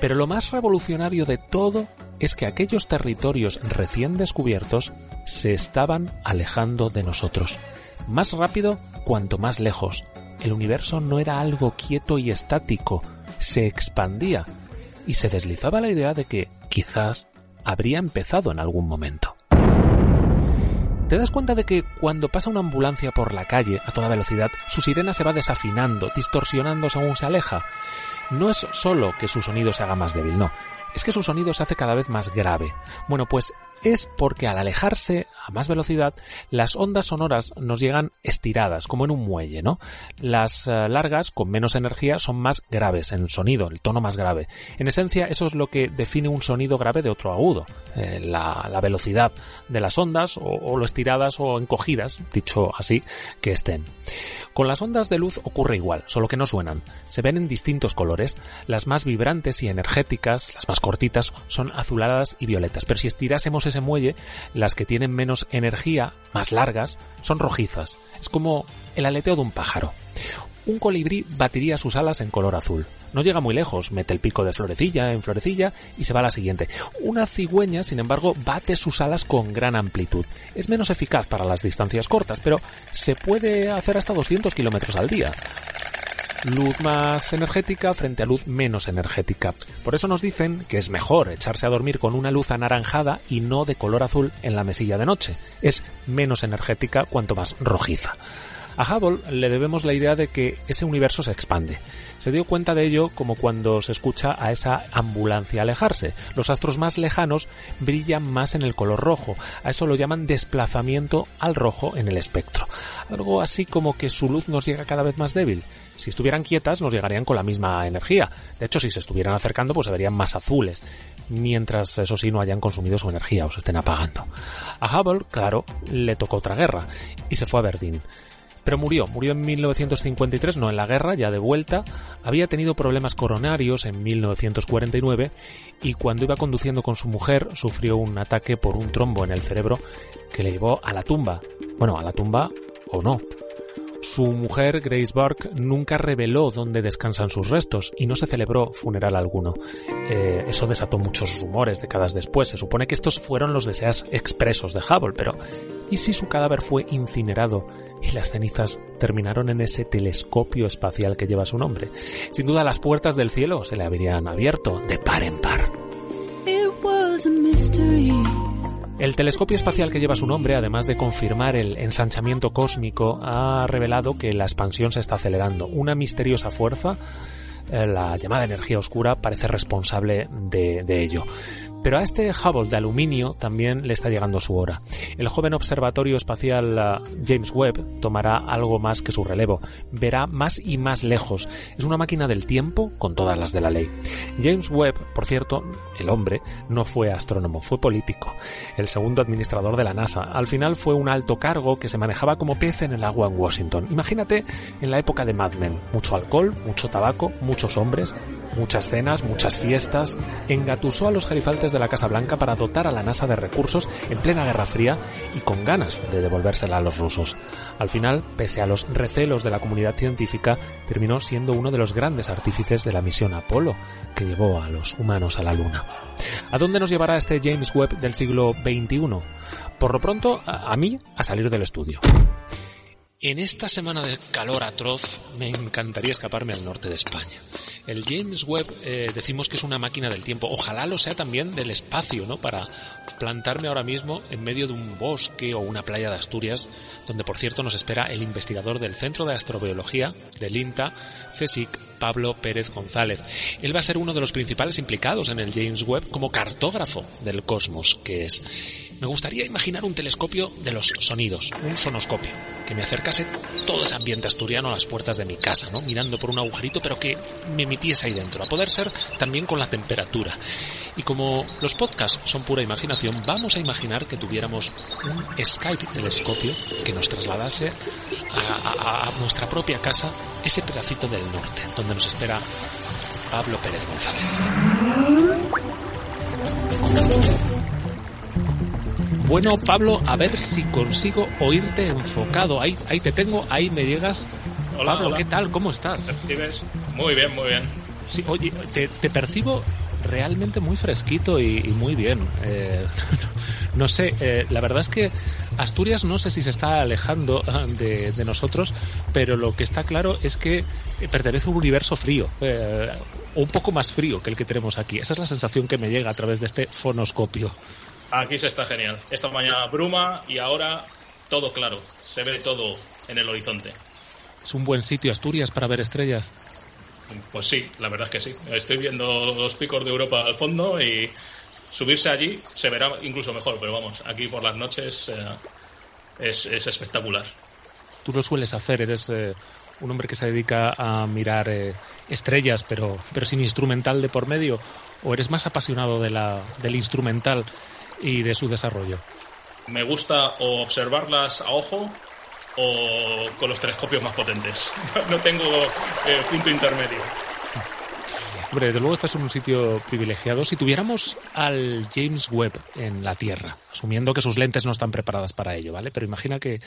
pero 0.00 0.14
lo 0.14 0.26
más 0.26 0.50
revolucionario 0.50 1.24
de 1.24 1.38
todo 1.38 1.86
es 2.18 2.36
que 2.36 2.46
aquellos 2.46 2.86
territorios 2.86 3.60
recién 3.62 4.16
descubiertos 4.16 4.92
se 5.24 5.52
estaban 5.52 6.10
alejando 6.24 6.90
de 6.90 7.02
nosotros. 7.02 7.58
Más 8.06 8.32
rápido 8.32 8.78
cuanto 9.04 9.38
más 9.38 9.60
lejos. 9.60 10.04
El 10.40 10.52
universo 10.52 11.00
no 11.00 11.18
era 11.18 11.40
algo 11.40 11.74
quieto 11.76 12.18
y 12.18 12.30
estático, 12.30 13.02
se 13.38 13.66
expandía 13.66 14.46
y 15.06 15.14
se 15.14 15.28
deslizaba 15.28 15.80
la 15.80 15.90
idea 15.90 16.14
de 16.14 16.24
que 16.24 16.48
quizás 16.68 17.28
habría 17.64 17.98
empezado 17.98 18.50
en 18.50 18.58
algún 18.58 18.88
momento. 18.88 19.36
¿Te 21.10 21.18
das 21.18 21.32
cuenta 21.32 21.56
de 21.56 21.64
que 21.64 21.82
cuando 21.82 22.28
pasa 22.28 22.50
una 22.50 22.60
ambulancia 22.60 23.10
por 23.10 23.34
la 23.34 23.44
calle 23.44 23.82
a 23.84 23.90
toda 23.90 24.06
velocidad, 24.06 24.52
su 24.68 24.80
sirena 24.80 25.12
se 25.12 25.24
va 25.24 25.32
desafinando, 25.32 26.12
distorsionando 26.14 26.88
según 26.88 27.16
se 27.16 27.26
aleja? 27.26 27.64
no 28.30 28.48
es 28.48 28.66
solo 28.70 29.12
que 29.18 29.28
su 29.28 29.42
sonido 29.42 29.72
se 29.72 29.82
haga 29.82 29.96
más 29.96 30.14
débil, 30.14 30.38
no, 30.38 30.50
es 30.94 31.04
que 31.04 31.12
su 31.12 31.22
sonido 31.22 31.52
se 31.52 31.62
hace 31.62 31.76
cada 31.76 31.94
vez 31.94 32.08
más 32.08 32.32
grave. 32.34 32.74
Bueno, 33.08 33.26
pues 33.26 33.52
es 33.82 34.08
porque 34.16 34.46
al 34.46 34.58
alejarse 34.58 35.26
a 35.46 35.50
más 35.52 35.68
velocidad, 35.68 36.14
las 36.50 36.76
ondas 36.76 37.06
sonoras 37.06 37.52
nos 37.56 37.80
llegan 37.80 38.12
estiradas, 38.22 38.86
como 38.86 39.04
en 39.04 39.10
un 39.10 39.24
muelle, 39.24 39.62
¿no? 39.62 39.78
Las 40.20 40.66
eh, 40.66 40.88
largas, 40.88 41.30
con 41.30 41.50
menos 41.50 41.74
energía, 41.74 42.18
son 42.18 42.40
más 42.40 42.62
graves 42.70 43.12
en 43.12 43.28
sonido, 43.28 43.68
el 43.68 43.80
tono 43.80 44.00
más 44.00 44.16
grave. 44.16 44.48
En 44.78 44.88
esencia, 44.88 45.26
eso 45.26 45.46
es 45.46 45.54
lo 45.54 45.68
que 45.68 45.88
define 45.88 46.28
un 46.28 46.42
sonido 46.42 46.78
grave 46.78 47.02
de 47.02 47.10
otro 47.10 47.32
agudo, 47.32 47.66
eh, 47.96 48.20
la, 48.20 48.78
velocidad 48.80 49.32
de 49.68 49.80
las 49.80 49.98
ondas, 49.98 50.38
o, 50.38 50.42
o 50.42 50.76
lo 50.76 50.84
estiradas 50.84 51.38
o 51.38 51.58
encogidas, 51.58 52.22
dicho 52.32 52.70
así, 52.76 53.02
que 53.40 53.52
estén. 53.52 53.84
Con 54.52 54.66
las 54.66 54.82
ondas 54.82 55.08
de 55.08 55.18
luz 55.18 55.40
ocurre 55.44 55.76
igual, 55.76 56.02
solo 56.06 56.28
que 56.28 56.36
no 56.36 56.44
suenan. 56.44 56.82
Se 57.06 57.22
ven 57.22 57.36
en 57.36 57.48
distintos 57.48 57.94
colores. 57.94 58.36
Las 58.66 58.86
más 58.86 59.04
vibrantes 59.04 59.62
y 59.62 59.68
energéticas, 59.68 60.52
las 60.54 60.68
más 60.68 60.80
cortitas, 60.80 61.32
son 61.46 61.70
azuladas 61.72 62.36
y 62.40 62.46
violetas, 62.46 62.84
pero 62.84 62.98
si 62.98 63.06
estirásemos 63.06 63.66
ese 63.70 63.80
muelle, 63.80 64.14
las 64.54 64.74
que 64.74 64.84
tienen 64.84 65.10
menos 65.10 65.46
energía, 65.50 66.12
más 66.32 66.52
largas, 66.52 66.98
son 67.22 67.38
rojizas. 67.38 67.98
Es 68.20 68.28
como 68.28 68.66
el 68.96 69.06
aleteo 69.06 69.34
de 69.34 69.42
un 69.42 69.50
pájaro. 69.50 69.92
Un 70.66 70.78
colibrí 70.78 71.24
batiría 71.36 71.78
sus 71.78 71.96
alas 71.96 72.20
en 72.20 72.30
color 72.30 72.54
azul. 72.54 72.86
No 73.12 73.22
llega 73.22 73.40
muy 73.40 73.54
lejos, 73.54 73.90
mete 73.92 74.12
el 74.12 74.20
pico 74.20 74.44
de 74.44 74.52
florecilla 74.52 75.12
en 75.12 75.22
florecilla 75.22 75.72
y 75.98 76.04
se 76.04 76.12
va 76.12 76.20
a 76.20 76.24
la 76.24 76.30
siguiente. 76.30 76.68
Una 77.00 77.26
cigüeña, 77.26 77.82
sin 77.82 77.98
embargo, 77.98 78.36
bate 78.44 78.76
sus 78.76 79.00
alas 79.00 79.24
con 79.24 79.52
gran 79.52 79.74
amplitud. 79.74 80.24
Es 80.54 80.68
menos 80.68 80.90
eficaz 80.90 81.26
para 81.26 81.44
las 81.44 81.62
distancias 81.62 82.08
cortas, 82.08 82.40
pero 82.40 82.60
se 82.90 83.16
puede 83.16 83.70
hacer 83.70 83.96
hasta 83.96 84.12
200 84.12 84.54
kilómetros 84.54 84.96
al 84.96 85.08
día. 85.08 85.32
Luz 86.44 86.80
más 86.80 87.32
energética 87.32 87.94
frente 87.94 88.22
a 88.22 88.26
luz 88.26 88.46
menos 88.46 88.88
energética. 88.88 89.54
Por 89.84 89.94
eso 89.94 90.08
nos 90.08 90.22
dicen 90.22 90.64
que 90.68 90.78
es 90.78 90.90
mejor 90.90 91.28
echarse 91.28 91.66
a 91.66 91.70
dormir 91.70 91.98
con 91.98 92.14
una 92.14 92.30
luz 92.30 92.50
anaranjada 92.50 93.20
y 93.28 93.40
no 93.40 93.64
de 93.64 93.74
color 93.74 94.02
azul 94.02 94.32
en 94.42 94.56
la 94.56 94.64
mesilla 94.64 94.98
de 94.98 95.06
noche. 95.06 95.36
Es 95.62 95.84
menos 96.06 96.42
energética 96.42 97.04
cuanto 97.04 97.34
más 97.34 97.56
rojiza. 97.60 98.14
A 98.76 98.96
Hubble 98.96 99.18
le 99.30 99.48
debemos 99.48 99.84
la 99.84 99.92
idea 99.92 100.16
de 100.16 100.28
que 100.28 100.58
ese 100.68 100.84
universo 100.84 101.22
se 101.22 101.32
expande. 101.32 101.78
Se 102.18 102.30
dio 102.30 102.44
cuenta 102.44 102.74
de 102.74 102.84
ello 102.84 103.10
como 103.14 103.34
cuando 103.34 103.82
se 103.82 103.92
escucha 103.92 104.36
a 104.38 104.52
esa 104.52 104.84
ambulancia 104.92 105.62
alejarse. 105.62 106.12
Los 106.36 106.50
astros 106.50 106.78
más 106.78 106.98
lejanos 106.98 107.48
brillan 107.80 108.22
más 108.22 108.54
en 108.54 108.62
el 108.62 108.74
color 108.74 109.00
rojo. 109.00 109.36
A 109.64 109.70
eso 109.70 109.86
lo 109.86 109.94
llaman 109.94 110.26
desplazamiento 110.26 111.26
al 111.38 111.54
rojo 111.54 111.96
en 111.96 112.08
el 112.08 112.16
espectro. 112.16 112.68
Algo 113.10 113.40
así 113.40 113.64
como 113.64 113.96
que 113.96 114.10
su 114.10 114.28
luz 114.28 114.48
nos 114.48 114.66
llega 114.66 114.84
cada 114.84 115.02
vez 115.02 115.18
más 115.18 115.34
débil. 115.34 115.64
Si 115.96 116.08
estuvieran 116.08 116.42
quietas 116.42 116.80
nos 116.80 116.94
llegarían 116.94 117.26
con 117.26 117.36
la 117.36 117.42
misma 117.42 117.86
energía. 117.86 118.30
De 118.58 118.66
hecho, 118.66 118.80
si 118.80 118.90
se 118.90 119.00
estuvieran 119.00 119.34
acercando, 119.34 119.74
pues 119.74 119.84
se 119.84 119.90
verían 119.90 120.14
más 120.14 120.34
azules. 120.34 120.82
Mientras, 121.28 121.98
eso 121.98 122.16
sí, 122.16 122.30
no 122.30 122.40
hayan 122.40 122.60
consumido 122.60 122.96
su 122.96 123.10
energía 123.10 123.44
o 123.44 123.50
se 123.50 123.58
estén 123.58 123.76
apagando. 123.76 124.26
A 124.80 125.00
Hubble, 125.00 125.26
claro, 125.30 125.64
le 125.90 126.16
tocó 126.16 126.38
otra 126.38 126.54
guerra 126.54 126.86
y 127.28 127.36
se 127.36 127.44
fue 127.44 127.60
a 127.60 127.64
Berlín. 127.64 128.00
Pero 128.64 128.78
murió, 128.78 129.06
murió 129.06 129.32
en 129.32 129.40
1953, 129.40 130.56
no 130.58 130.70
en 130.70 130.76
la 130.76 130.86
guerra, 130.86 131.14
ya 131.14 131.30
de 131.30 131.38
vuelta. 131.38 131.84
Había 132.22 132.46
tenido 132.46 132.74
problemas 132.74 133.14
coronarios 133.14 133.86
en 133.86 134.02
1949 134.02 135.30
y 135.82 135.94
cuando 135.94 136.24
iba 136.24 136.36
conduciendo 136.36 136.82
con 136.82 136.96
su 136.96 137.08
mujer 137.08 137.48
sufrió 137.54 137.96
un 137.96 138.18
ataque 138.18 138.56
por 138.56 138.76
un 138.76 138.92
trombo 138.92 139.24
en 139.24 139.32
el 139.32 139.40
cerebro 139.40 139.78
que 140.32 140.42
le 140.42 140.52
llevó 140.52 140.80
a 140.84 140.92
la 140.92 141.02
tumba. 141.02 141.40
Bueno, 141.78 141.98
a 141.98 142.02
la 142.02 142.12
tumba 142.12 142.50
o 142.90 143.02
no. 143.02 143.20
Su 144.02 144.26
mujer, 144.32 144.80
Grace 144.80 145.12
Burke, 145.14 145.50
nunca 145.54 145.98
reveló 145.98 146.50
dónde 146.50 146.82
descansan 146.82 147.28
sus 147.28 147.50
restos 147.50 147.92
y 147.96 148.06
no 148.06 148.16
se 148.16 148.26
celebró 148.26 148.72
funeral 148.72 149.14
alguno. 149.14 149.54
Eh, 150.08 150.44
eso 150.48 150.66
desató 150.66 150.98
muchos 150.98 151.40
rumores 151.40 151.80
décadas 151.80 152.14
después. 152.14 152.48
Se 152.48 152.56
supone 152.56 152.86
que 152.86 152.94
estos 152.94 153.20
fueron 153.20 153.52
los 153.52 153.66
deseos 153.66 154.06
expresos 154.10 154.72
de 154.72 154.80
Hubble, 154.80 155.12
pero 155.16 155.34
¿y 155.90 155.98
si 155.98 156.12
su 156.12 156.28
cadáver 156.28 156.62
fue 156.62 156.86
incinerado 156.90 157.66
y 158.02 158.12
las 158.12 158.30
cenizas 158.30 158.80
terminaron 158.98 159.50
en 159.50 159.60
ese 159.60 159.84
telescopio 159.84 160.66
espacial 160.66 161.16
que 161.16 161.26
lleva 161.26 161.44
su 161.44 161.58
nombre? 161.58 161.90
Sin 162.32 162.46
duda 162.46 162.64
las 162.64 162.78
puertas 162.80 163.16
del 163.16 163.30
cielo 163.30 163.64
se 163.64 163.76
le 163.76 163.84
habrían 163.84 164.28
abierto 164.28 164.80
de 164.80 164.98
par 164.98 165.22
en 165.22 165.38
par. 165.40 165.70
El 169.00 169.16
telescopio 169.16 169.56
espacial 169.56 169.90
que 169.90 169.98
lleva 169.98 170.14
su 170.14 170.26
nombre, 170.26 170.54
además 170.54 170.86
de 170.86 170.94
confirmar 170.94 171.56
el 171.56 171.78
ensanchamiento 171.78 172.50
cósmico, 172.50 173.18
ha 173.22 173.66
revelado 173.66 174.18
que 174.18 174.30
la 174.34 174.44
expansión 174.44 174.92
se 174.92 175.00
está 175.00 175.14
acelerando. 175.14 175.66
Una 175.66 175.94
misteriosa 175.94 176.50
fuerza, 176.50 176.98
eh, 177.72 177.86
la 177.86 178.18
llamada 178.18 178.44
energía 178.44 178.78
oscura, 178.78 179.14
parece 179.14 179.48
responsable 179.48 180.28
de, 180.30 180.82
de 180.84 181.02
ello. 181.02 181.24
Pero 181.82 181.98
a 181.98 182.02
este 182.02 182.30
Hubble 182.30 182.68
de 182.68 182.76
aluminio 182.76 183.34
también 183.38 183.86
le 183.86 183.94
está 183.94 184.10
llegando 184.10 184.40
su 184.40 184.56
hora. 184.56 184.82
El 185.16 185.28
joven 185.28 185.54
observatorio 185.54 186.16
espacial 186.16 186.78
uh, 186.78 187.24
James 187.26 187.52
Webb 187.54 188.00
tomará 188.00 188.36
algo 188.36 188.78
más 188.78 189.02
que 189.02 189.12
su 189.12 189.24
relevo. 189.24 189.60
Verá 189.90 190.26
más 190.26 190.60
y 190.62 190.78
más 190.78 191.04
lejos. 191.04 191.48
Es 191.78 191.84
una 191.84 191.96
máquina 191.96 192.28
del 192.28 192.46
tiempo 192.46 192.92
con 192.98 193.14
todas 193.14 193.38
las 193.38 193.52
de 193.52 193.60
la 193.60 193.70
ley. 193.70 193.90
James 194.42 194.70
Webb, 194.70 194.94
por 195.14 195.24
cierto, 195.24 195.64
el 195.98 196.10
hombre, 196.10 196.42
no 196.68 196.84
fue 196.84 197.12
astrónomo, 197.12 197.62
fue 197.62 197.78
político. 197.78 198.34
El 198.76 198.88
segundo 198.88 199.22
administrador 199.22 199.76
de 199.76 199.84
la 199.84 199.94
NASA. 199.94 200.22
Al 200.22 200.46
final 200.46 200.76
fue 200.76 200.94
un 200.94 201.08
alto 201.08 201.36
cargo 201.36 201.78
que 201.78 201.88
se 201.88 201.98
manejaba 201.98 202.36
como 202.36 202.58
pez 202.58 202.82
en 202.82 202.92
el 202.92 203.04
agua 203.04 203.28
en 203.28 203.38
Washington. 203.38 203.86
Imagínate 203.90 204.44
en 204.80 204.90
la 204.90 204.98
época 204.98 205.24
de 205.24 205.32
Mad 205.32 205.54
Men. 205.54 205.78
Mucho 205.92 206.16
alcohol, 206.16 206.54
mucho 206.66 206.88
tabaco, 206.88 207.32
muchos 207.40 207.76
hombres, 207.76 208.14
muchas 208.56 208.88
cenas, 208.88 209.24
muchas 209.24 209.58
fiestas. 209.58 210.18
Engatusó 210.48 211.08
a 211.08 211.10
los 211.10 211.26
gerifaltes 211.26 211.69
de 211.72 211.78
la 211.78 211.88
Casa 211.88 212.08
Blanca 212.08 212.36
para 212.36 212.56
dotar 212.56 212.86
a 212.86 212.92
la 212.92 213.02
NASA 213.02 213.26
de 213.26 213.36
recursos 213.36 213.88
en 214.08 214.18
plena 214.18 214.44
Guerra 214.44 214.66
Fría 214.66 214.98
y 215.34 215.40
con 215.40 215.64
ganas 215.64 216.02
de 216.10 216.20
devolvérsela 216.20 216.78
a 216.78 216.80
los 216.80 216.98
rusos. 216.98 217.36
Al 217.78 217.88
final, 217.88 218.22
pese 218.36 218.62
a 218.62 218.66
los 218.66 218.86
recelos 218.92 219.42
de 219.42 219.50
la 219.50 219.58
comunidad 219.58 219.94
científica, 219.94 220.58
terminó 220.86 221.20
siendo 221.20 221.52
uno 221.52 221.70
de 221.70 221.78
los 221.78 221.94
grandes 221.94 222.28
artífices 222.28 222.84
de 222.84 222.92
la 222.92 223.02
misión 223.02 223.34
Apolo, 223.34 223.74
que 224.14 224.24
llevó 224.24 224.62
a 224.62 224.68
los 224.68 224.94
humanos 224.98 225.38
a 225.38 225.42
la 225.42 225.54
Luna. 225.54 225.84
¿A 226.50 226.58
dónde 226.58 226.80
nos 226.80 226.90
llevará 226.90 227.16
este 227.16 227.40
James 227.42 227.74
Webb 227.74 228.00
del 228.00 228.14
siglo 228.14 228.52
XXI? 228.52 229.00
Por 229.78 229.92
lo 229.92 230.00
pronto, 230.00 230.40
a, 230.44 230.76
mí, 230.76 230.98
a 231.16 231.24
salir 231.24 231.48
del 231.50 231.62
estudio. 231.62 232.00
En 233.22 233.38
esta 233.38 233.68
semana 233.68 234.00
de 234.00 234.16
calor 234.30 234.64
atroz 234.64 235.20
me 235.38 235.50
encantaría 235.50 236.10
escaparme 236.10 236.54
al 236.54 236.64
norte 236.64 236.88
de 236.88 236.94
España. 236.94 237.38
El 237.86 238.02
James 238.02 238.44
Webb 238.44 238.74
eh, 238.82 239.08
decimos 239.14 239.50
que 239.50 239.56
es 239.56 239.62
una 239.62 239.76
máquina 239.76 240.08
del 240.08 240.24
tiempo. 240.24 240.48
Ojalá 240.50 240.86
lo 240.86 240.96
sea 240.96 241.14
también 241.14 241.54
del 241.54 241.70
espacio, 241.70 242.24
¿no? 242.24 242.38
Para 242.38 242.66
plantarme 243.18 243.68
ahora 243.68 243.82
mismo 243.82 244.22
en 244.30 244.42
medio 244.42 244.66
de 244.66 244.72
un 244.72 244.96
bosque 244.96 245.52
o 245.52 245.58
una 245.58 245.82
playa 245.82 246.08
de 246.08 246.16
Asturias, 246.16 246.70
donde 247.06 247.22
por 247.22 247.36
cierto 247.36 247.62
nos 247.62 247.74
espera 247.74 248.04
el 248.04 248.22
investigador 248.22 248.78
del 248.78 248.94
Centro 248.94 249.26
de 249.26 249.34
Astrobiología 249.34 250.14
del 250.38 250.56
INTA, 250.56 250.94
CSIC, 251.38 251.68
Pablo 251.98 252.34
Pérez 252.40 252.70
González. 252.70 253.22
Él 253.60 253.76
va 253.76 253.80
a 253.80 253.82
ser 253.82 253.98
uno 253.98 254.14
de 254.14 254.20
los 254.20 254.32
principales 254.32 254.78
implicados 254.78 255.28
en 255.28 255.40
el 255.40 255.52
James 255.52 255.82
Webb 255.82 256.08
como 256.08 256.32
cartógrafo 256.32 257.04
del 257.20 257.42
cosmos 257.42 258.00
que 258.02 258.24
es. 258.24 258.42
Me 259.00 259.06
gustaría 259.06 259.44
imaginar 259.44 259.84
un 259.84 259.94
telescopio 259.94 260.50
de 260.62 260.72
los 260.72 260.92
sonidos, 260.98 261.50
un 261.62 261.76
sonoscopio, 261.76 262.30
que 262.66 262.74
me 262.74 262.82
acercase 263.10 263.26
todo 263.66 263.82
ese 263.84 263.94
ambiente 263.94 264.26
asturiano 264.28 264.68
a 264.68 264.72
las 264.72 264.86
puertas 264.86 265.18
de 265.18 265.24
mi 265.24 265.36
casa, 265.36 265.68
¿no? 265.70 265.80
Mirando 265.82 266.18
por 266.18 266.30
un 266.30 266.38
agujerito, 266.38 266.80
pero 266.80 266.98
que 266.98 267.16
me 267.54 267.64
emitiese 267.64 268.06
ahí 268.06 268.14
dentro, 268.14 268.42
a 268.42 268.46
poder 268.46 268.70
ser 268.70 268.90
también 269.18 269.46
con 269.46 269.58
la 269.58 269.68
temperatura. 269.68 270.36
Y 270.96 271.02
como 271.02 271.44
los 271.60 271.74
podcasts 271.74 272.20
son 272.24 272.42
pura 272.42 272.62
imaginación, 272.62 273.22
vamos 273.26 273.56
a 273.56 273.58
imaginar 273.58 274.06
que 274.06 274.16
tuviéramos 274.16 274.72
un 275.04 275.44
Skype 275.44 275.86
telescopio 275.92 276.54
que 276.84 276.92
nos 276.92 277.08
trasladase 277.08 277.70
a, 278.32 278.54
a, 278.68 279.08
a 279.08 279.12
nuestra 279.20 279.48
propia 279.48 279.78
casa 279.80 280.10
ese 280.44 280.62
pedacito 280.62 281.06
del 281.08 281.24
norte, 281.32 281.62
donde 281.76 281.94
nos 281.94 282.06
espera 282.06 282.40
Pablo 283.30 283.58
Pérez 283.58 283.86
González. 283.86 284.24
Bueno, 289.30 289.52
Pablo, 289.64 290.02
a 290.06 290.16
ver 290.16 290.36
si 290.36 290.64
consigo 290.64 291.28
oírte 291.38 291.86
enfocado. 291.86 292.60
Ahí, 292.60 292.76
ahí 292.88 292.98
te 292.98 293.12
tengo, 293.12 293.46
ahí 293.48 293.70
me 293.70 293.86
llegas. 293.86 294.26
Hola, 294.76 294.94
Pablo, 294.94 295.06
hola. 295.06 295.18
¿qué 295.18 295.24
tal? 295.24 295.52
¿Cómo 295.52 295.70
estás? 295.70 296.02
¿Percibes? 296.02 296.64
Muy 296.96 297.14
bien, 297.14 297.32
muy 297.36 297.46
bien. 297.46 297.62
Sí, 298.08 298.24
oye, 298.26 298.52
te, 298.72 298.88
te 298.88 299.08
percibo 299.08 299.62
realmente 300.02 300.58
muy 300.58 300.76
fresquito 300.76 301.38
y, 301.38 301.58
y 301.58 301.68
muy 301.68 301.94
bien. 301.94 302.18
Eh, 302.42 302.84
no 303.76 303.86
sé, 303.86 304.16
eh, 304.18 304.46
la 304.50 304.60
verdad 304.60 304.80
es 304.80 304.88
que 304.88 305.12
Asturias 305.58 306.04
no 306.04 306.18
sé 306.18 306.30
si 306.30 306.42
se 306.42 306.50
está 306.50 306.80
alejando 306.80 307.44
de, 307.78 308.10
de 308.10 308.24
nosotros, 308.24 308.74
pero 309.12 309.36
lo 309.36 309.54
que 309.54 309.62
está 309.62 309.84
claro 309.84 310.18
es 310.24 310.36
que 310.36 310.64
pertenece 311.12 311.46
a 311.46 311.52
un 311.52 311.58
universo 311.58 311.94
frío, 311.94 312.28
eh, 312.40 312.88
un 313.36 313.46
poco 313.46 313.70
más 313.70 313.92
frío 313.92 314.20
que 314.20 314.30
el 314.30 314.36
que 314.36 314.44
tenemos 314.44 314.76
aquí. 314.76 314.98
Esa 314.98 315.12
es 315.12 315.20
la 315.20 315.26
sensación 315.26 315.68
que 315.68 315.78
me 315.78 315.88
llega 315.88 316.10
a 316.10 316.14
través 316.14 316.40
de 316.40 316.46
este 316.46 316.66
fonoscopio. 316.72 317.52
Aquí 318.10 318.38
se 318.38 318.48
está 318.48 318.66
genial. 318.66 318.98
Esta 319.10 319.28
mañana 319.28 319.66
bruma 319.66 320.24
y 320.28 320.38
ahora 320.38 320.84
todo 321.28 321.52
claro. 321.52 321.80
Se 322.04 322.24
ve 322.24 322.40
todo 322.40 322.76
en 323.08 323.18
el 323.18 323.28
horizonte. 323.28 323.72
Es 324.42 324.54
un 324.54 324.64
buen 324.64 324.82
sitio 324.82 325.12
Asturias 325.12 325.50
para 325.50 325.66
ver 325.66 325.80
estrellas. 325.80 326.32
Pues 327.32 327.46
sí, 327.46 327.70
la 327.78 327.88
verdad 327.88 328.06
es 328.06 328.10
que 328.10 328.20
sí. 328.20 328.36
Estoy 328.50 328.78
viendo 328.78 329.34
los 329.34 329.54
picos 329.54 329.84
de 329.84 329.90
Europa 329.90 330.24
al 330.24 330.34
fondo 330.34 330.80
y 330.80 331.10
subirse 331.70 332.08
allí 332.10 332.42
se 332.54 332.68
verá 332.68 332.92
incluso 333.02 333.32
mejor, 333.32 333.58
pero 333.60 333.72
vamos, 333.72 334.02
aquí 334.04 334.28
por 334.28 334.42
las 334.42 334.56
noches 334.56 335.08
eh, 335.08 335.28
es, 336.18 336.46
es, 336.46 336.66
espectacular. 336.66 337.24
Tú 338.04 338.12
lo 338.12 338.22
sueles 338.22 338.54
hacer, 338.54 338.82
eres 338.82 339.08
eh, 339.08 339.34
un 339.80 339.90
hombre 339.90 340.08
que 340.08 340.16
se 340.16 340.26
dedica 340.26 340.74
a 340.76 341.06
mirar 341.06 341.48
eh, 341.48 341.74
estrellas, 342.08 342.64
pero, 342.64 342.98
pero 343.12 343.26
sin 343.26 343.40
instrumental 343.40 344.02
de 344.02 344.08
por 344.08 344.26
medio, 344.26 344.58
o 345.02 345.14
eres 345.14 345.30
más 345.30 345.46
apasionado 345.46 346.00
de 346.00 346.10
la, 346.10 346.42
del 346.62 346.74
instrumental 346.74 347.44
y 348.02 348.22
de 348.22 348.34
su 348.34 348.48
desarrollo. 348.48 348.98
Me 349.66 349.82
gusta 349.82 350.34
o 350.38 350.62
observarlas 350.62 351.40
a 351.40 351.50
ojo 351.50 351.90
o 352.56 353.26
con 353.38 353.48
los 353.48 353.60
telescopios 353.60 354.02
más 354.02 354.14
potentes. 354.14 354.72
No 355.10 355.18
tengo 355.18 355.44
eh, 355.44 356.22
punto 356.30 356.50
intermedio. 356.50 356.98
Hombre, 358.52 358.66
desde 358.66 358.80
luego 358.80 358.94
estás 358.94 359.14
en 359.14 359.22
un 359.22 359.30
sitio 359.30 359.80
privilegiado. 359.88 360.44
Si 360.44 360.56
tuviéramos 360.56 361.16
al 361.34 361.86
James 361.94 362.28
Webb 362.32 362.58
en 362.74 363.04
la 363.04 363.14
Tierra, 363.14 363.56
asumiendo 363.70 364.12
que 364.12 364.22
sus 364.22 364.38
lentes 364.38 364.66
no 364.66 364.72
están 364.72 364.90
preparadas 364.90 365.32
para 365.32 365.54
ello, 365.54 365.72
¿vale? 365.72 365.92
Pero 365.92 366.04
imagina 366.04 366.40
que, 366.40 366.60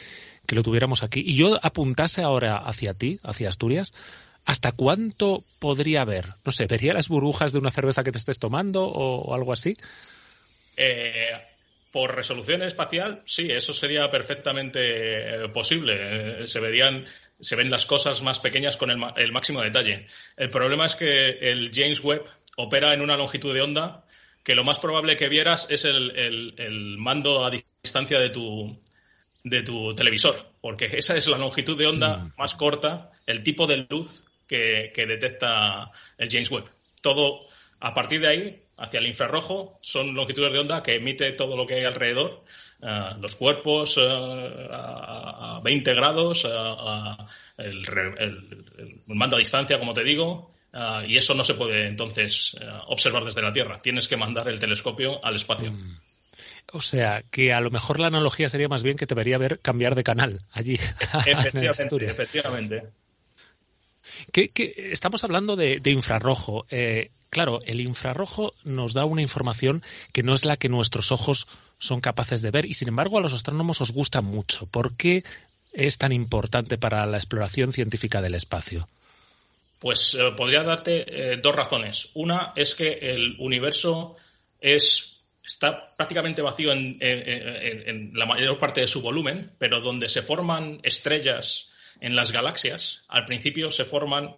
que 0.46 0.56
lo 0.56 0.63
tuviéramos 0.63 1.04
aquí 1.04 1.22
y 1.25 1.36
yo 1.36 1.60
apuntase 1.62 2.22
ahora 2.22 2.56
hacia 2.56 2.94
ti, 2.94 3.20
hacia 3.22 3.50
Asturias, 3.50 3.94
¿hasta 4.46 4.72
cuánto 4.72 5.44
podría 5.60 6.06
ver? 6.06 6.30
No 6.46 6.54
sé, 6.54 6.68
¿vería 6.68 6.94
las 6.94 7.10
burbujas 7.10 7.52
de 7.52 7.60
una 7.60 7.70
cerveza 7.70 8.06
que 8.06 8.13
te 8.13 8.18
estés 8.18 8.40
tomando 8.40 8.86
o, 8.86 9.20
o 9.22 9.34
algo 9.34 9.52
así? 9.52 9.75
Eh, 10.77 11.32
por 11.94 12.15
resolución 12.15 12.63
espacial, 12.63 13.22
sí, 13.24 13.51
eso 13.51 13.72
sería 13.72 14.10
perfectamente 14.10 14.80
eh, 15.46 15.50
posible. 15.50 16.44
Eh, 16.44 16.48
se 16.48 16.60
verían 16.60 17.06
se 17.39 17.56
ven 17.56 17.70
las 17.70 17.86
cosas 17.86 18.22
más 18.24 18.39
pequeñas 18.39 18.77
con 18.77 18.89
el, 18.89 19.32
máximo 19.32 19.62
detalle. 19.62 20.08
El 20.38 20.50
problema 20.50 20.86
es 20.86 20.96
que 20.96 21.30
el 21.51 21.72
James 21.74 22.03
Webb 22.03 22.24
opera 22.56 22.94
en 22.94 23.01
una 23.01 23.18
longitud 23.18 23.53
de 23.53 23.62
onda 23.62 24.06
que 24.44 24.56
lo 24.56 24.63
más 24.63 24.80
probable 24.80 25.18
que 25.18 25.30
vieras 25.30 25.68
es 25.70 25.86
el, 25.86 26.96
mando 26.98 27.46
a 27.46 27.50
distancia 27.50 28.20
de 28.20 28.30
tu, 28.30 28.80
de 29.44 29.62
tu 29.62 29.94
televisor, 29.94 30.36
porque 30.62 30.86
esa 30.94 31.15
es 31.15 31.27
la 31.27 31.38
longitud 31.38 31.77
de 31.77 31.88
onda 31.88 32.18
mm. 32.18 32.34
más 32.38 32.56
corta, 32.56 33.12
el 33.25 33.44
tipo 33.44 33.68
de 33.68 33.86
luz 33.89 34.24
que, 34.48 34.92
que 34.94 35.06
detecta 35.06 35.92
el 36.18 36.30
James 36.30 36.50
Webb. 36.50 36.70
Todo 37.01 37.42
a 37.80 37.94
partir 37.94 38.22
de 38.22 38.27
ahí, 38.27 38.62
hacia 38.77 39.00
el 39.00 39.08
infrarrojo, 39.08 39.74
son 39.82 40.13
longitudes 40.15 40.51
de 40.51 40.60
onda 40.60 40.84
que 40.84 40.96
emite 40.96 41.32
todo 41.34 41.56
lo 41.56 41.65
que 41.68 41.75
hay 41.75 41.86
alrededor 41.86 42.39
eh, 42.86 43.15
los 43.22 43.38
cuerpos 43.38 43.98
eh, 43.98 44.70
a, 44.72 45.62
20 45.63 45.94
grados, 45.94 46.46
el, 47.58 49.03
mando 49.08 49.38
a 49.38 49.39
distancia, 49.39 49.80
como 49.80 49.94
te 49.94 50.03
digo, 50.03 50.53
eh, 50.74 51.06
y 51.08 51.15
eso 51.15 51.34
no 51.34 51.46
se 51.46 51.53
puede 51.53 51.88
entonces 51.88 52.58
observar 52.88 53.24
desde 53.24 53.42
la 53.42 53.53
Tierra. 53.53 53.82
Tienes 53.82 54.10
que 54.10 54.18
mandar 54.18 54.50
el 54.50 54.60
telescopio 54.60 55.24
al 55.24 55.36
espacio. 55.38 55.72
Mm. 55.72 55.98
O 56.74 56.82
sea, 56.82 57.24
que 57.30 57.53
a 57.53 57.62
lo 57.62 57.72
mejor 57.72 58.00
la 58.00 58.08
analogía 58.08 58.50
sería 58.50 58.68
más 58.68 58.84
bien 58.84 58.98
que 58.98 59.06
te 59.06 59.15
debería 59.15 59.38
ver 59.38 59.60
cambiar 59.60 59.96
de 59.96 60.03
canal 60.03 60.42
allí. 60.51 60.74
Efectivamente. 61.25 62.06
efectivamente. 62.08 62.84
estamos 64.92 65.24
hablando 65.24 65.56
de, 65.56 65.80
infrarrojo. 65.86 66.65
Claro, 67.34 67.60
el 67.66 67.82
infrarrojo 67.82 68.54
nos 68.63 68.94
da 68.94 69.06
una 69.06 69.24
información 69.24 69.84
que 70.13 70.24
no 70.24 70.36
es 70.36 70.46
la 70.46 70.56
que 70.56 70.70
nuestros 70.70 71.12
ojos 71.12 71.48
son 71.80 72.00
capaces 72.00 72.42
de 72.44 72.52
ver 72.52 72.66
y 72.66 72.75
sin 72.75 72.88
embargo 72.88 73.18
a 73.18 73.22
los 73.22 73.34
astrónomos 73.34 73.82
os 73.82 73.92
gusta 73.92 74.22
mucho. 74.22 74.68
¿Por 74.68 74.96
qué 74.96 75.24
es 75.74 75.98
tan 75.98 76.13
importante 76.13 76.78
para 76.78 77.06
la 77.08 77.18
exploración 77.18 77.74
científica 77.74 78.22
del 78.22 78.36
espacio? 78.36 78.88
Pues 79.80 80.13
eh, 80.13 80.32
podría 80.38 80.63
darte 80.63 81.06
eh, 81.08 81.40
dos 81.42 81.56
razones. 81.56 82.12
Una 82.13 82.54
es 82.56 82.75
que 82.75 83.00
el 83.02 83.36
universo 83.40 84.16
es, 84.62 85.20
está 85.44 85.90
prácticamente 85.98 86.44
vacío 86.44 86.72
en, 86.72 88.12
la 88.13 88.28
mayor 88.28 88.60
parte 88.60 88.82
de 88.82 88.88
su 88.88 89.02
volumen, 89.02 89.52
pero 89.58 89.82
donde 89.82 90.08
se 90.08 90.22
forman 90.22 90.80
estrellas 90.84 91.74
en 92.00 92.16
las 92.16 92.32
galaxias, 92.32 93.06
al 93.08 93.25
principio 93.25 93.72
se 93.72 93.86
forman 93.86 94.38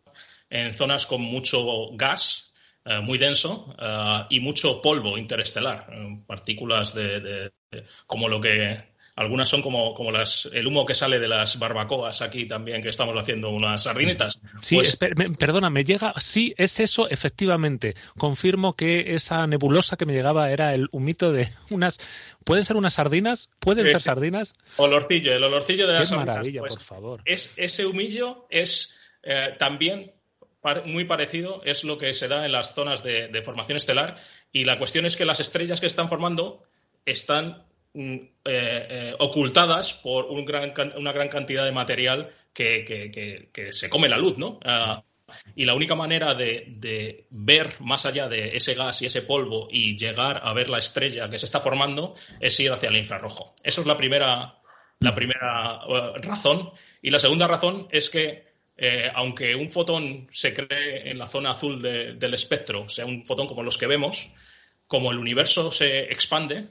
en 0.50 0.74
zonas 0.74 1.06
con 1.06 1.22
mucho 1.22 1.90
gas 1.92 2.55
eh, 2.88 3.00
muy 3.02 3.18
denso 3.18 3.76
eh, 3.82 4.26
y 4.30 4.40
mucho 4.40 4.80
polvo 4.80 5.18
interestelar, 5.18 5.88
eh, 5.92 6.20
partículas 6.28 6.94
de, 6.94 7.52
como 8.06 8.30
lo 8.30 8.40
que 8.40 8.94
algunas 9.16 9.50
son 9.50 9.64
como, 9.64 9.96
como 9.96 10.12
las, 10.12 10.48
el 10.54 10.68
humo 10.68 10.86
que 10.86 10.94
sale 10.94 11.18
de 11.18 11.28
las 11.28 11.58
barbacoas 11.58 12.22
aquí 12.22 12.46
también, 12.46 12.84
que 12.84 12.90
estamos 12.90 13.16
haciendo 13.18 13.50
unas 13.50 13.84
sardinetas. 13.84 14.40
Sí, 14.62 14.76
pues 14.76 14.98
perdona, 15.40 15.72
me 15.72 15.84
llega, 15.84 16.14
sí, 16.18 16.54
es 16.58 16.80
eso, 16.80 17.10
efectivamente. 17.10 17.96
Confirmo 18.20 18.76
que 18.76 19.16
esa 19.16 19.48
nebulosa 19.48 19.98
que 19.98 20.06
me 20.06 20.14
llegaba 20.14 20.52
era 20.52 20.76
el 20.76 20.88
humito 20.92 21.32
de 21.32 21.48
unas, 21.72 21.98
¿pueden 22.44 22.64
ser 22.66 22.76
unas 22.76 22.94
sardinas? 22.94 23.50
¿Pueden 23.58 23.88
ser 23.88 24.00
sardinas? 24.00 24.54
Olorcillo, 24.78 25.34
el 25.34 25.44
olorcillo 25.44 25.88
de 25.88 25.94
las 25.94 26.10
sardinas. 26.10 26.28
maravilla, 26.28 26.60
pues 26.60 26.76
por 26.76 26.84
favor. 26.84 27.22
Es, 27.26 27.56
ese 27.58 27.88
humillo 27.88 28.46
es 28.52 29.00
también 29.58 30.12
muy 30.86 31.06
parecido 31.06 31.62
es 31.64 31.84
lo 31.84 31.98
que 31.98 32.14
se 32.14 32.28
da 32.28 32.46
en 32.46 32.52
las 32.52 32.74
zonas 32.74 33.04
de, 33.04 33.42
formación 33.44 33.78
estelar 33.78 34.18
y 34.52 34.66
la 34.66 34.78
cuestión 34.78 35.06
es 35.06 35.18
que 35.18 35.26
las 35.26 35.40
estrellas 35.40 35.80
que 35.80 35.86
están 35.88 36.10
formando 36.10 36.64
están 37.06 37.64
mm, 37.94 38.14
eh, 38.14 38.30
eh, 38.46 39.16
ocultadas 39.20 39.94
por 39.94 40.26
un 40.26 40.46
gran, 40.46 40.74
una 40.98 41.12
gran 41.12 41.30
cantidad 41.30 41.64
de 41.64 41.72
material 41.72 42.32
que, 42.54 43.70
se 43.72 43.90
come 43.90 44.10
la 44.10 44.18
luz, 44.18 44.38
¿no? 44.38 44.60
Ah, 44.66 45.04
y 45.56 45.66
la 45.66 45.74
única 45.74 45.96
manera 45.96 46.36
de, 46.36 47.26
ver 47.30 47.74
más 47.80 48.06
allá 48.06 48.28
de 48.28 48.56
ese 48.56 48.76
gas 48.76 49.02
y 49.02 49.08
ese 49.08 49.22
polvo 49.22 49.68
y 49.72 49.98
llegar 49.98 50.42
a 50.44 50.54
ver 50.54 50.70
la 50.70 50.78
estrella 50.78 51.30
que 51.30 51.38
se 51.40 51.46
está 51.46 51.60
formando 51.60 52.16
es 52.40 52.60
ir 52.60 52.72
hacia 52.72 52.90
el 52.90 52.98
infrarrojo. 52.98 53.56
Esa 53.64 53.82
es 53.82 53.88
la 53.88 53.98
primera, 53.98 54.60
la 55.00 55.16
primera 55.16 55.82
eh, 55.88 56.14
razón. 56.22 56.70
Y 57.02 57.10
la 57.10 57.20
segunda 57.20 57.48
razón 57.48 57.88
es 57.92 58.10
que 58.10 58.45
eh, 58.78 59.10
aunque 59.14 59.56
un 59.56 59.70
fotón 59.70 60.28
se 60.32 60.54
cree 60.54 61.10
en 61.10 61.18
la 61.18 61.28
zona 61.28 61.52
azul 61.52 61.82
del 61.82 62.34
espectro, 62.34 62.90
sea 62.90 63.06
un 63.06 63.26
fotón 63.26 63.48
como 63.48 63.64
los 63.64 63.78
que 63.78 63.88
vemos, 63.88 64.30
como 64.88 65.12
el 65.12 65.18
universo 65.18 65.72
se 65.72 66.12
expande, 66.12 66.66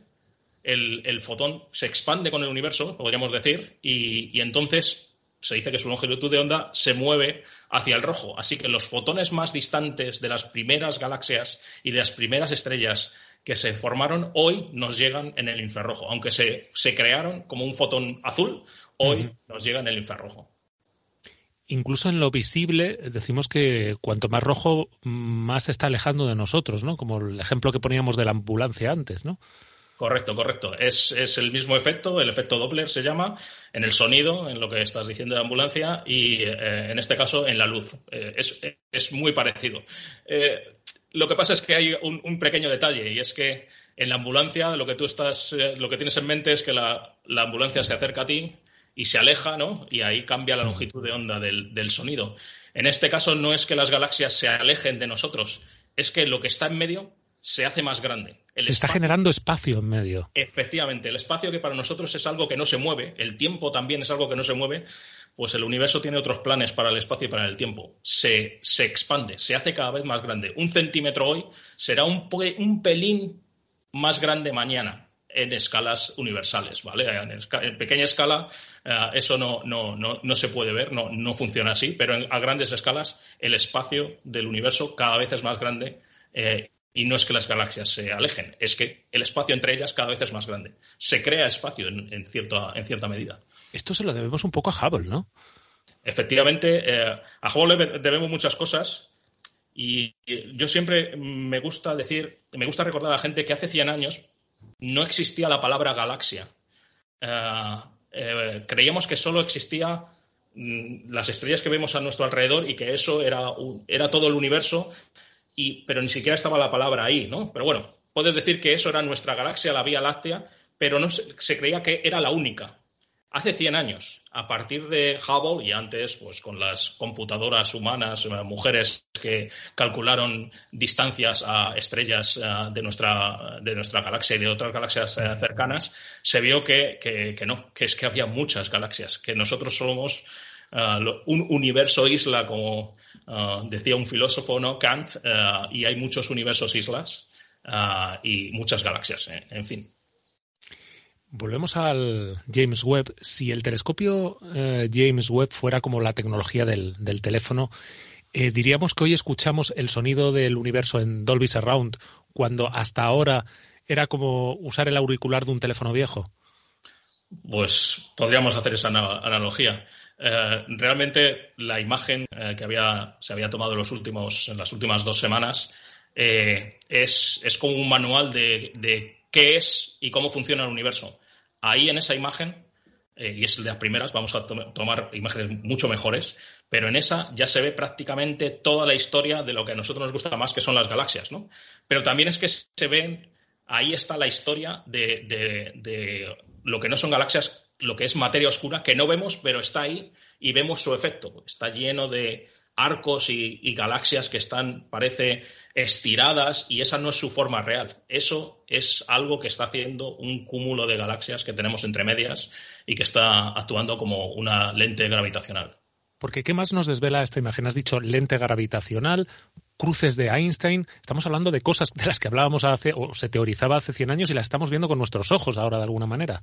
el, 0.63 1.21
fotón 1.21 1.63
se 1.73 1.87
expande 1.87 2.31
con 2.31 2.43
el 2.43 2.49
universo, 2.49 2.97
podríamos 2.97 3.33
decir, 3.33 3.79
y, 3.83 4.41
entonces 4.41 5.15
se 5.41 5.57
dice 5.57 5.71
que 5.71 5.79
su 5.79 5.89
longitud 5.89 6.31
de 6.31 6.39
onda 6.39 6.71
se 6.73 6.95
mueve 6.95 7.45
hacia 7.69 7.97
el 7.97 8.03
rojo. 8.03 8.39
Así 8.39 8.57
que 8.57 8.69
los 8.69 8.89
fotones 8.89 9.31
más 9.31 9.53
distantes 9.53 10.23
de 10.23 10.31
las 10.31 10.45
primeras 10.45 10.99
galaxias 10.99 11.61
y 11.83 11.91
de 11.91 11.99
las 11.99 12.11
primeras 12.11 12.51
estrellas 12.51 13.15
que 13.45 13.55
se 13.55 13.75
formaron 13.75 14.31
hoy 14.33 14.71
nos 14.73 14.97
llegan 14.97 15.35
en 15.37 15.49
el 15.49 15.61
infrarrojo. 15.61 16.11
Aunque 16.11 16.31
se, 16.31 16.95
crearon 16.95 17.43
como 17.43 17.67
un 17.67 17.75
fotón 17.75 18.21
azul, 18.23 18.65
hoy 18.97 19.33
nos 19.47 19.63
llegan 19.65 19.87
en 19.87 19.93
el 19.93 19.99
infrarrojo 19.99 20.54
incluso 21.67 22.09
en 22.09 22.21
lo 22.21 22.31
visible 22.31 22.99
decimos 23.11 23.49
que 23.49 23.97
cuanto 24.01 24.29
más 24.29 24.43
rojo 24.43 24.89
más 25.03 25.65
se 25.65 25.71
está 25.71 25.87
alejando 25.87 26.27
de 26.27 26.35
nosotros, 26.35 26.85
¿no? 26.85 26.97
Como 26.97 27.19
el 27.19 27.41
ejemplo 27.41 27.73
que 27.73 27.81
poníamos 27.81 28.17
de 28.17 28.25
la 28.25 28.33
ambulancia 28.33 28.91
antes, 28.91 29.25
¿no? 29.25 29.39
Correcto, 29.97 30.35
correcto. 30.35 30.77
Es, 30.77 31.13
el 31.39 31.53
mismo 31.53 31.77
efecto, 31.77 32.21
el 32.21 32.29
efecto 32.29 32.59
Doppler 32.59 32.89
se 32.89 33.03
llama, 33.03 33.37
en 33.73 33.85
el 33.85 33.93
sonido, 33.93 34.51
en 34.51 34.59
lo 34.59 34.69
que 34.69 34.83
estás 34.83 35.07
diciendo 35.07 35.37
de 35.37 35.41
ambulancia, 35.41 36.03
y 36.05 36.43
eh, 36.43 36.91
en 36.91 36.99
este 36.99 37.17
caso 37.17 37.47
en 37.47 37.59
la 37.59 37.67
luz. 37.67 37.97
Eh, 38.11 38.35
es, 38.91 39.13
muy 39.13 39.33
parecido. 39.33 39.85
Eh, 40.27 40.79
lo 41.13 41.29
que 41.29 41.37
pasa 41.37 41.53
es 41.53 41.63
que 41.63 41.77
hay 41.77 41.95
un, 42.03 42.39
pequeño 42.41 42.69
detalle, 42.69 43.13
y 43.13 43.21
es 43.21 43.33
que 43.33 43.69
en 43.97 44.09
la 44.09 44.17
ambulancia 44.17 44.75
lo 44.75 44.85
que 44.85 44.97
tú 44.97 45.05
estás, 45.05 45.55
lo 45.77 45.89
que 45.89 45.97
tienes 45.97 46.17
en 46.17 46.27
mente 46.27 46.53
es 46.53 46.65
que 46.65 46.73
la 46.73 47.17
ambulancia 47.25 47.85
se 47.85 47.95
acerca 47.95 48.23
a 48.23 48.27
ti, 48.27 48.57
y 48.95 49.07
se 49.07 49.19
aleja, 49.19 49.57
¿no? 49.57 49.87
Y 49.91 50.03
ahí 50.03 50.25
cambia 50.25 50.57
la 50.57 50.65
longitud 50.65 51.03
de 51.03 51.13
onda 51.13 51.41
del, 51.41 51.91
sonido. 51.91 52.37
En 52.75 52.87
este 52.87 53.11
caso 53.11 53.35
no 53.35 53.53
es 53.53 53.67
que 53.67 53.75
las 53.75 53.91
galaxias 53.91 54.33
se 54.33 54.49
alejen 54.49 54.99
de 54.99 55.07
nosotros, 55.07 55.63
es 55.97 56.11
que 56.11 56.27
lo 56.27 56.41
que 56.41 56.49
está 56.49 56.67
en 56.67 56.79
medio 56.79 57.13
se 57.43 57.67
hace 57.67 57.83
más 57.83 58.01
grande. 58.01 58.41
se 58.57 58.73
está 58.73 58.89
generando 58.89 59.29
espacio 59.29 59.81
en 59.81 59.89
medio. 59.89 60.31
Efectivamente, 60.35 61.11
el 61.11 61.17
espacio 61.17 61.51
que 61.51 61.59
para 61.59 61.75
nosotros 61.75 62.15
es 62.15 62.27
algo 62.27 62.49
que 62.49 62.57
no 62.57 62.65
se 62.65 62.79
mueve, 62.79 63.15
el 63.19 63.37
tiempo 63.37 63.71
también 63.71 64.01
es 64.01 64.11
algo 64.11 64.29
que 64.29 64.37
no 64.37 64.45
se 64.45 64.55
mueve, 64.55 64.85
pues 65.37 65.55
el 65.55 65.65
universo 65.65 66.01
tiene 66.01 66.17
otros 66.17 66.39
planes 66.39 66.73
para 66.73 66.89
el 66.89 66.97
espacio 66.97 67.27
y 67.27 67.31
para 67.31 67.47
el 67.47 67.57
tiempo. 67.57 67.99
Se, 68.03 68.59
se 68.63 68.87
expande, 68.87 69.39
se 69.39 69.55
hace 69.55 69.75
cada 69.75 69.91
vez 69.91 70.05
más 70.05 70.23
grande. 70.23 70.55
Un 70.57 70.71
centímetro 70.71 71.29
hoy 71.29 71.45
será 71.77 72.05
un, 72.05 72.29
un 72.59 72.83
pelín 72.83 73.43
más 73.93 74.21
grande 74.21 74.53
mañana 74.53 75.04
en 75.35 75.53
escalas 75.53 76.15
universales, 76.17 76.83
¿vale? 76.83 77.07
En, 77.09 77.79
pequeña 77.79 78.05
escala 78.05 78.49
eh, 78.85 79.11
eso 79.15 79.37
no, 79.37 79.63
no, 79.65 79.97
no, 79.97 80.21
no, 80.23 80.37
se 80.37 80.49
puede 80.49 80.73
ver, 80.73 80.93
no, 80.93 81.11
no 81.11 81.35
funciona 81.35 81.73
así, 81.73 81.93
pero 81.93 82.15
a 82.15 82.39
grandes 82.39 82.73
escalas 82.73 83.21
el 83.41 83.55
espacio 83.55 84.17
del 84.25 84.47
universo 84.47 84.95
cada 84.95 85.19
vez 85.19 85.33
es 85.33 85.43
más 85.43 85.59
grande 85.59 86.01
eh, 86.33 86.71
y 86.95 87.05
no 87.07 87.17
es 87.17 87.27
que 87.27 87.33
las 87.33 87.49
galaxias 87.49 87.89
se 87.89 88.13
alejen, 88.13 88.57
es 88.61 88.77
que 88.77 89.07
el 89.11 89.23
espacio 89.23 89.55
entre 89.55 89.75
ellas 89.75 89.93
cada 89.93 90.11
vez 90.11 90.23
es 90.23 90.33
más 90.33 90.47
grande. 90.47 90.75
Se 90.97 91.23
crea 91.23 91.47
espacio 91.47 91.89
en, 91.89 92.13
en 92.13 92.25
cierta, 92.25 92.73
en 92.77 92.87
cierta 92.87 93.09
medida. 93.09 93.41
Esto 93.73 93.93
se 93.95 94.05
lo 94.05 94.15
debemos 94.15 94.45
un 94.45 94.53
poco 94.53 94.71
a 94.71 94.89
Hubble, 94.89 95.09
¿no? 95.09 95.29
Efectivamente, 96.05 96.85
eh, 96.87 97.21
a 97.41 97.53
Hubble 97.53 97.99
debemos 97.99 98.31
muchas 98.31 98.55
cosas, 98.55 99.11
y 99.75 100.15
yo 100.55 100.69
siempre 100.69 101.17
me 101.17 101.59
gusta 101.59 101.97
decir, 101.97 102.39
me 102.53 102.67
gusta 102.67 102.85
recordar 102.85 103.11
a 103.11 103.17
la 103.17 103.21
gente 103.21 103.45
que 103.45 103.53
hace 103.53 103.67
100 103.67 103.89
años 103.89 104.25
no 104.79 105.03
existía 105.03 105.49
la 105.49 105.61
palabra 105.61 105.95
galaxia. 105.95 106.49
Eh, 107.21 107.77
eh, 108.13 108.65
creíamos 108.67 109.07
que 109.07 109.17
solo 109.17 109.41
existía 109.41 110.05
mm, 110.55 111.11
las 111.11 111.29
estrellas 111.29 111.63
que 111.63 111.69
vemos 111.69 111.95
a 111.95 112.01
nuestro 112.01 112.25
alrededor 112.25 112.69
y 112.69 112.77
que 112.77 112.93
eso 112.93 113.23
era, 113.23 113.53
era 113.89 114.11
todo 114.11 114.29
el 114.29 114.35
universo, 114.35 114.93
y, 115.57 115.85
pero 115.85 116.03
ni 116.03 116.09
siquiera 116.09 116.35
estaba 116.35 116.59
la 116.59 116.71
palabra 116.71 117.05
ahí, 117.05 117.29
¿no? 117.29 117.53
Pero 117.53 117.65
bueno, 117.65 117.95
puedes 118.13 118.35
decir 118.35 118.61
que 118.61 118.73
eso 118.73 118.89
era 118.89 119.03
nuestra 119.03 119.35
galaxia, 119.35 119.73
la 119.73 119.83
Vía 119.83 120.01
Láctea, 120.01 120.47
pero 120.79 120.99
no 120.99 121.09
se 121.09 121.59
creía 121.59 121.83
que 121.83 122.01
era 122.05 122.21
la 122.21 122.31
única 122.31 122.79
hace 123.35 123.53
100 123.53 123.75
años, 123.75 124.23
a 124.31 124.47
partir 124.47 124.89
de 124.89 125.19
Hubble 125.19 125.65
y 125.67 125.73
antes, 125.73 126.15
pues 126.15 126.41
con 126.41 126.61
las 126.61 126.91
computadoras 126.91 127.75
humanas, 127.75 128.25
eh, 128.27 128.29
mujeres 128.45 129.09
que 129.21 129.51
calcularon 129.75 130.53
distancias 130.71 131.43
a 131.45 131.75
estrellas 131.77 132.37
eh, 132.37 132.43
de 132.73 132.81
nuestra, 132.81 133.59
de 133.61 133.75
nuestra 133.75 134.03
galaxia 134.03 134.37
y 134.37 134.39
de 134.39 134.49
otras 134.49 134.73
galaxias 134.73 135.19
eh, 135.19 135.37
cercanas, 135.37 135.93
se 136.23 136.41
vio 136.41 136.63
que, 136.63 137.01
que, 137.01 137.45
no, 137.45 137.73
que 137.75 137.87
es 137.87 137.97
que 137.97 138.07
había 138.07 138.27
muchas 138.27 138.71
galaxias, 138.71 139.19
que 139.19 139.35
nosotros 139.35 139.77
somos 139.77 140.25
un 141.27 141.47
universo 141.51 142.09
isla, 142.09 142.49
como 142.49 142.97
decía 143.69 143.95
un 143.95 144.09
filósofo, 144.09 144.59
¿no? 144.59 144.77
Kant, 144.77 145.11
y 145.71 145.85
hay 145.85 145.95
muchos 145.95 146.31
universos 146.31 146.75
islas 146.75 147.29
y 148.25 148.51
muchas 148.51 148.83
galaxias, 148.83 149.31
en 149.51 149.65
fin. 149.65 149.95
Volvemos 151.37 151.77
al 151.77 152.41
James 152.49 152.85
Webb. 152.85 153.13
Si 153.21 153.51
el 153.51 153.65
telescopio 153.65 154.39
eh, 154.55 154.89
James 154.93 155.31
Webb 155.31 155.51
fuera 155.51 155.81
como 155.81 156.01
la 156.01 156.13
tecnología 156.13 156.65
del, 156.65 156.95
teléfono, 157.23 157.71
eh, 158.33 158.53
diríamos 158.53 158.95
que 158.95 159.03
hoy 159.03 159.15
escuchamos 159.15 159.75
el 159.77 159.89
sonido 159.89 160.31
del 160.31 160.57
universo 160.57 161.01
en 161.01 161.25
Dolby 161.25 161.49
Surround, 161.49 161.97
cuando 162.33 162.69
hasta 162.69 163.03
ahora 163.03 163.45
era 163.89 164.07
como 164.07 164.55
usar 164.55 164.87
el 164.87 164.97
auricular 164.97 165.45
de 165.45 165.51
un 165.51 165.59
teléfono 165.59 165.93
viejo. 165.93 166.31
Pues 167.51 168.13
podríamos 168.17 168.55
hacer 168.55 168.75
esa 168.75 168.87
analogía. 168.87 169.89
Eh, 170.17 170.65
realmente 170.69 171.53
la 171.57 171.81
imagen 171.81 172.27
que 172.57 172.63
había, 172.63 173.17
se 173.19 173.33
había 173.33 173.51
tomado 173.51 173.73
en, 173.73 173.81
en 173.81 174.57
las 174.57 174.73
últimas 174.73 175.05
dos 175.05 175.19
semanas 175.19 175.75
es, 176.15 177.41
es, 177.43 177.59
como 177.59 177.75
un 177.75 177.89
manual 177.89 178.33
de, 178.33 178.71
de, 178.79 179.25
qué 179.33 179.57
es 179.57 179.97
y 179.99 180.13
cómo 180.13 180.31
funciona 180.31 180.63
el 180.63 180.71
universo. 180.71 181.19
Ahí 181.67 181.89
en 181.89 181.97
esa 181.97 182.15
imagen, 182.15 182.67
eh, 183.17 183.33
y 183.39 183.43
es 183.43 183.57
de 183.57 183.65
las 183.65 183.79
primeras, 183.79 184.13
vamos 184.13 184.35
a 184.35 184.45
tomar 184.45 185.09
imágenes 185.15 185.49
mucho 185.65 185.89
mejores, 185.89 186.37
pero 186.69 186.89
en 186.89 186.97
esa 186.97 187.35
ya 187.35 187.47
se 187.47 187.63
ve 187.63 187.73
prácticamente 187.73 188.51
toda 188.51 188.85
la 188.85 188.93
historia 188.93 189.43
de 189.43 189.55
lo 189.55 189.65
que 189.65 189.73
a 189.73 189.75
nosotros 189.75 190.03
nos 190.03 190.13
gusta 190.13 190.37
más, 190.37 190.53
que 190.53 190.61
son 190.61 190.75
las 190.75 190.91
galaxias, 190.91 191.33
¿no? 191.33 191.49
Pero 191.87 192.03
también 192.03 192.29
es 192.29 192.39
que 192.39 192.49
se 192.49 192.87
ven, 192.87 193.33
ahí 193.65 193.95
está 193.95 194.19
la 194.19 194.27
historia 194.27 194.83
de, 194.85 196.37
lo 196.65 196.81
que 196.81 196.91
no 196.91 196.99
son 196.99 197.11
galaxias, 197.11 197.71
lo 197.79 197.97
que 197.97 198.05
es 198.05 198.15
materia 198.15 198.49
oscura, 198.49 198.83
que 198.83 198.95
no 198.95 199.07
vemos, 199.07 199.39
pero 199.39 199.59
está 199.59 199.83
ahí 199.83 200.13
y 200.39 200.53
vemos 200.53 200.83
su 200.83 200.95
efecto. 200.95 201.45
Está 201.47 201.71
lleno 201.71 202.09
de 202.09 202.51
arcos 202.77 203.31
y 203.31 203.75
galaxias 203.75 204.29
que 204.29 204.37
están, 204.37 204.91
parece, 204.91 205.45
estiradas 205.75 206.67
y 206.71 206.81
esa 206.81 206.99
no 206.99 207.11
es 207.11 207.17
su 207.17 207.31
forma 207.31 207.63
real. 207.63 207.97
Eso 208.09 208.65
es 208.69 209.05
algo 209.09 209.41
que 209.41 209.49
está 209.49 209.65
haciendo 209.65 210.15
un 210.17 210.45
cúmulo 210.45 210.87
de 210.87 210.97
galaxias 210.97 211.45
que 211.45 211.53
tenemos 211.53 211.85
entre 211.85 212.05
medias 212.05 212.51
y 212.87 212.95
que 212.95 213.03
está 213.03 213.49
actuando 213.49 213.99
como 213.99 214.33
una 214.35 214.73
lente 214.73 215.09
gravitacional. 215.09 215.77
Porque 216.19 216.45
¿qué 216.45 216.55
más 216.55 216.73
nos 216.73 216.87
desvela 216.87 217.23
esta 217.23 217.41
imagen? 217.41 217.67
Has 217.67 217.75
dicho 217.75 218.01
lente 218.01 218.39
gravitacional, 218.39 219.29
cruces 219.77 220.17
de 220.17 220.29
Einstein. 220.29 220.87
Estamos 220.97 221.27
hablando 221.27 221.51
de 221.51 221.61
cosas 221.61 221.93
de 221.93 222.07
las 222.07 222.21
que 222.21 222.29
hablábamos 222.29 222.65
hace, 222.65 222.93
o 222.95 223.13
se 223.15 223.29
teorizaba 223.29 223.77
hace 223.77 223.93
100 223.93 224.13
años 224.13 224.31
y 224.31 224.35
las 224.35 224.47
estamos 224.47 224.71
viendo 224.71 224.89
con 224.89 224.99
nuestros 224.99 225.33
ojos 225.33 225.59
ahora 225.59 225.79
de 225.79 225.85
alguna 225.85 226.07
manera. 226.07 226.43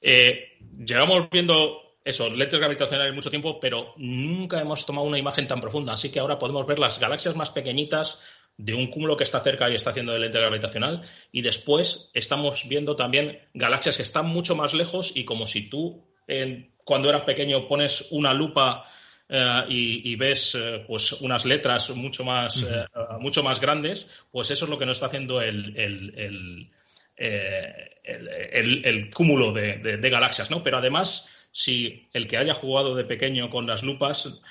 Eh, 0.00 0.58
llevamos 0.78 1.30
viendo 1.30 1.84
eso, 2.04 2.28
lentes 2.28 2.60
gravitacionales 2.60 3.14
mucho 3.14 3.30
tiempo, 3.30 3.58
pero 3.58 3.94
nunca 3.96 4.60
hemos 4.60 4.84
tomado 4.84 5.06
una 5.06 5.18
imagen 5.18 5.46
tan 5.46 5.60
profunda. 5.60 5.94
Así 5.94 6.10
que 6.10 6.20
ahora 6.20 6.38
podemos 6.38 6.66
ver 6.66 6.78
las 6.78 7.00
galaxias 7.00 7.34
más 7.34 7.50
pequeñitas 7.50 8.20
de 8.56 8.74
un 8.74 8.86
cúmulo 8.88 9.16
que 9.16 9.24
está 9.24 9.40
cerca 9.40 9.70
y 9.70 9.74
está 9.74 9.90
haciendo 9.90 10.12
de 10.12 10.20
lente 10.20 10.38
gravitacional. 10.38 11.02
Y 11.32 11.42
después 11.42 12.10
estamos 12.14 12.68
viendo 12.68 12.96
también 12.96 13.40
galaxias 13.52 13.96
que 13.96 14.02
están 14.02 14.26
mucho 14.26 14.54
más 14.54 14.74
lejos 14.74 15.16
y 15.16 15.24
como 15.24 15.46
si 15.46 15.68
tú 15.68 16.04
cuando 16.84 17.08
eras 17.08 17.22
pequeño 17.22 17.66
pones 17.68 18.08
una 18.10 18.32
lupa 18.32 18.86
eh, 19.28 19.64
y, 19.68 20.16
ves 20.16 20.54
eh, 20.54 20.84
pues 20.86 21.12
unas 21.12 21.44
letras 21.44 21.90
mucho 21.90 22.24
más, 22.24 22.62
eh, 22.62 22.86
mucho 23.20 23.42
más 23.42 23.60
grandes, 23.60 24.10
pues 24.30 24.50
eso 24.50 24.66
es 24.66 24.70
lo 24.70 24.78
que 24.78 24.86
nos 24.86 24.98
está 24.98 25.06
haciendo 25.06 25.40
el, 25.40 25.76
el, 25.76 26.70
el 28.04 29.10
cúmulo 29.10 29.52
de, 29.52 29.78
de, 29.78 30.10
galaxias, 30.10 30.50
¿no? 30.50 30.62
Pero 30.62 30.78
además 30.78 31.28
si 31.52 32.06
el 32.12 32.28
que 32.28 32.36
haya 32.36 32.54
jugado 32.54 32.94
de 32.94 33.04
pequeño 33.04 33.48
con 33.48 33.66
las 33.66 33.82
lupas 33.82 34.42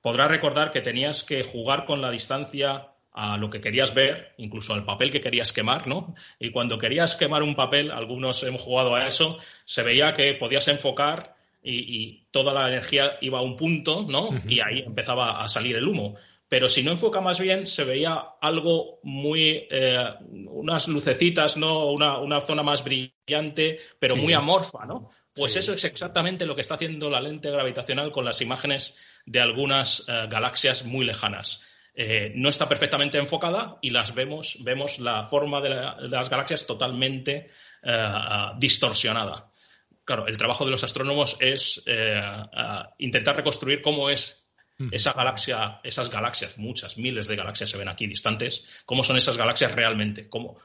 podrá 0.00 0.28
recordar 0.28 0.70
que 0.70 0.80
tenías 0.80 1.24
que 1.24 1.42
jugar 1.42 1.84
con 1.84 2.00
la 2.00 2.10
distancia 2.10 2.91
a 3.12 3.36
lo 3.36 3.50
que 3.50 3.60
querías 3.60 3.94
ver, 3.94 4.34
incluso 4.38 4.74
al 4.74 4.84
papel 4.84 5.10
que 5.10 5.20
querías 5.20 5.52
quemar, 5.52 5.86
¿no? 5.86 6.14
Y 6.38 6.50
cuando 6.50 6.78
querías 6.78 7.16
quemar 7.16 7.42
un 7.42 7.54
papel, 7.54 7.90
algunos 7.90 8.42
hemos 8.42 8.62
jugado 8.62 8.94
a 8.94 9.06
eso, 9.06 9.38
se 9.64 9.82
veía 9.82 10.14
que 10.14 10.34
podías 10.34 10.68
enfocar 10.68 11.36
y, 11.62 12.26
toda 12.32 12.54
la 12.54 12.66
energía 12.68 13.18
iba 13.20 13.38
a 13.38 13.42
un 13.42 13.56
punto, 13.56 14.06
¿no? 14.08 14.30
Y 14.48 14.60
ahí 14.60 14.80
empezaba 14.80 15.42
a 15.44 15.48
salir 15.48 15.76
el 15.76 15.86
humo. 15.86 16.14
Pero 16.48 16.68
si 16.68 16.82
no 16.82 16.90
enfoca 16.90 17.20
más 17.20 17.40
bien, 17.40 17.66
se 17.66 17.84
veía 17.84 18.14
algo 18.40 19.00
muy, 19.02 19.66
eh, 19.70 20.10
unas 20.48 20.88
lucecitas, 20.88 21.56
¿no? 21.56 21.86
Una, 21.86 22.18
una, 22.18 22.40
zona 22.40 22.62
más 22.62 22.84
brillante, 22.84 23.78
pero 23.98 24.16
muy 24.16 24.32
amorfa, 24.32 24.84
¿no? 24.86 25.10
Pues 25.34 25.56
eso 25.56 25.72
es 25.72 25.84
exactamente 25.84 26.44
lo 26.44 26.54
que 26.54 26.60
está 26.60 26.74
haciendo 26.74 27.08
la 27.08 27.22
lente 27.22 27.50
gravitacional 27.50 28.12
con 28.12 28.24
las 28.24 28.42
imágenes 28.42 28.96
de 29.24 29.40
algunas 29.40 30.06
eh, 30.08 30.26
galaxias 30.28 30.84
muy 30.84 31.06
lejanas. 31.06 31.66
Eh, 31.94 32.32
no 32.36 32.48
está 32.48 32.68
perfectamente 32.68 33.18
enfocada 33.18 33.78
y 33.82 33.90
las 33.90 34.14
vemos, 34.14 34.58
vemos 34.64 34.98
la 34.98 35.24
forma 35.24 35.60
de, 35.60 35.70
las 35.70 36.30
galaxias 36.30 36.66
totalmente 36.66 37.50
eh, 37.82 38.46
distorsionada. 38.58 39.50
Claro, 40.04 40.26
el 40.26 40.38
trabajo 40.38 40.64
de 40.64 40.70
los 40.70 40.82
astrónomos 40.82 41.36
es 41.38 41.84
intentar 42.98 43.36
reconstruir 43.36 43.82
cómo 43.82 44.10
es 44.10 44.48
esa 44.90 45.12
galaxia, 45.12 45.80
esas 45.84 46.10
galaxias, 46.10 46.58
muchas, 46.58 46.98
miles 46.98 47.28
de 47.28 47.36
galaxias 47.36 47.70
se 47.70 47.78
ven 47.78 47.88
aquí 47.88 48.08
distantes, 48.08 48.82
cómo 48.84 49.04
son 49.04 49.16
esas 49.16 49.38
galaxias 49.38 49.72
realmente, 49.72 50.28
cómo 50.28 50.58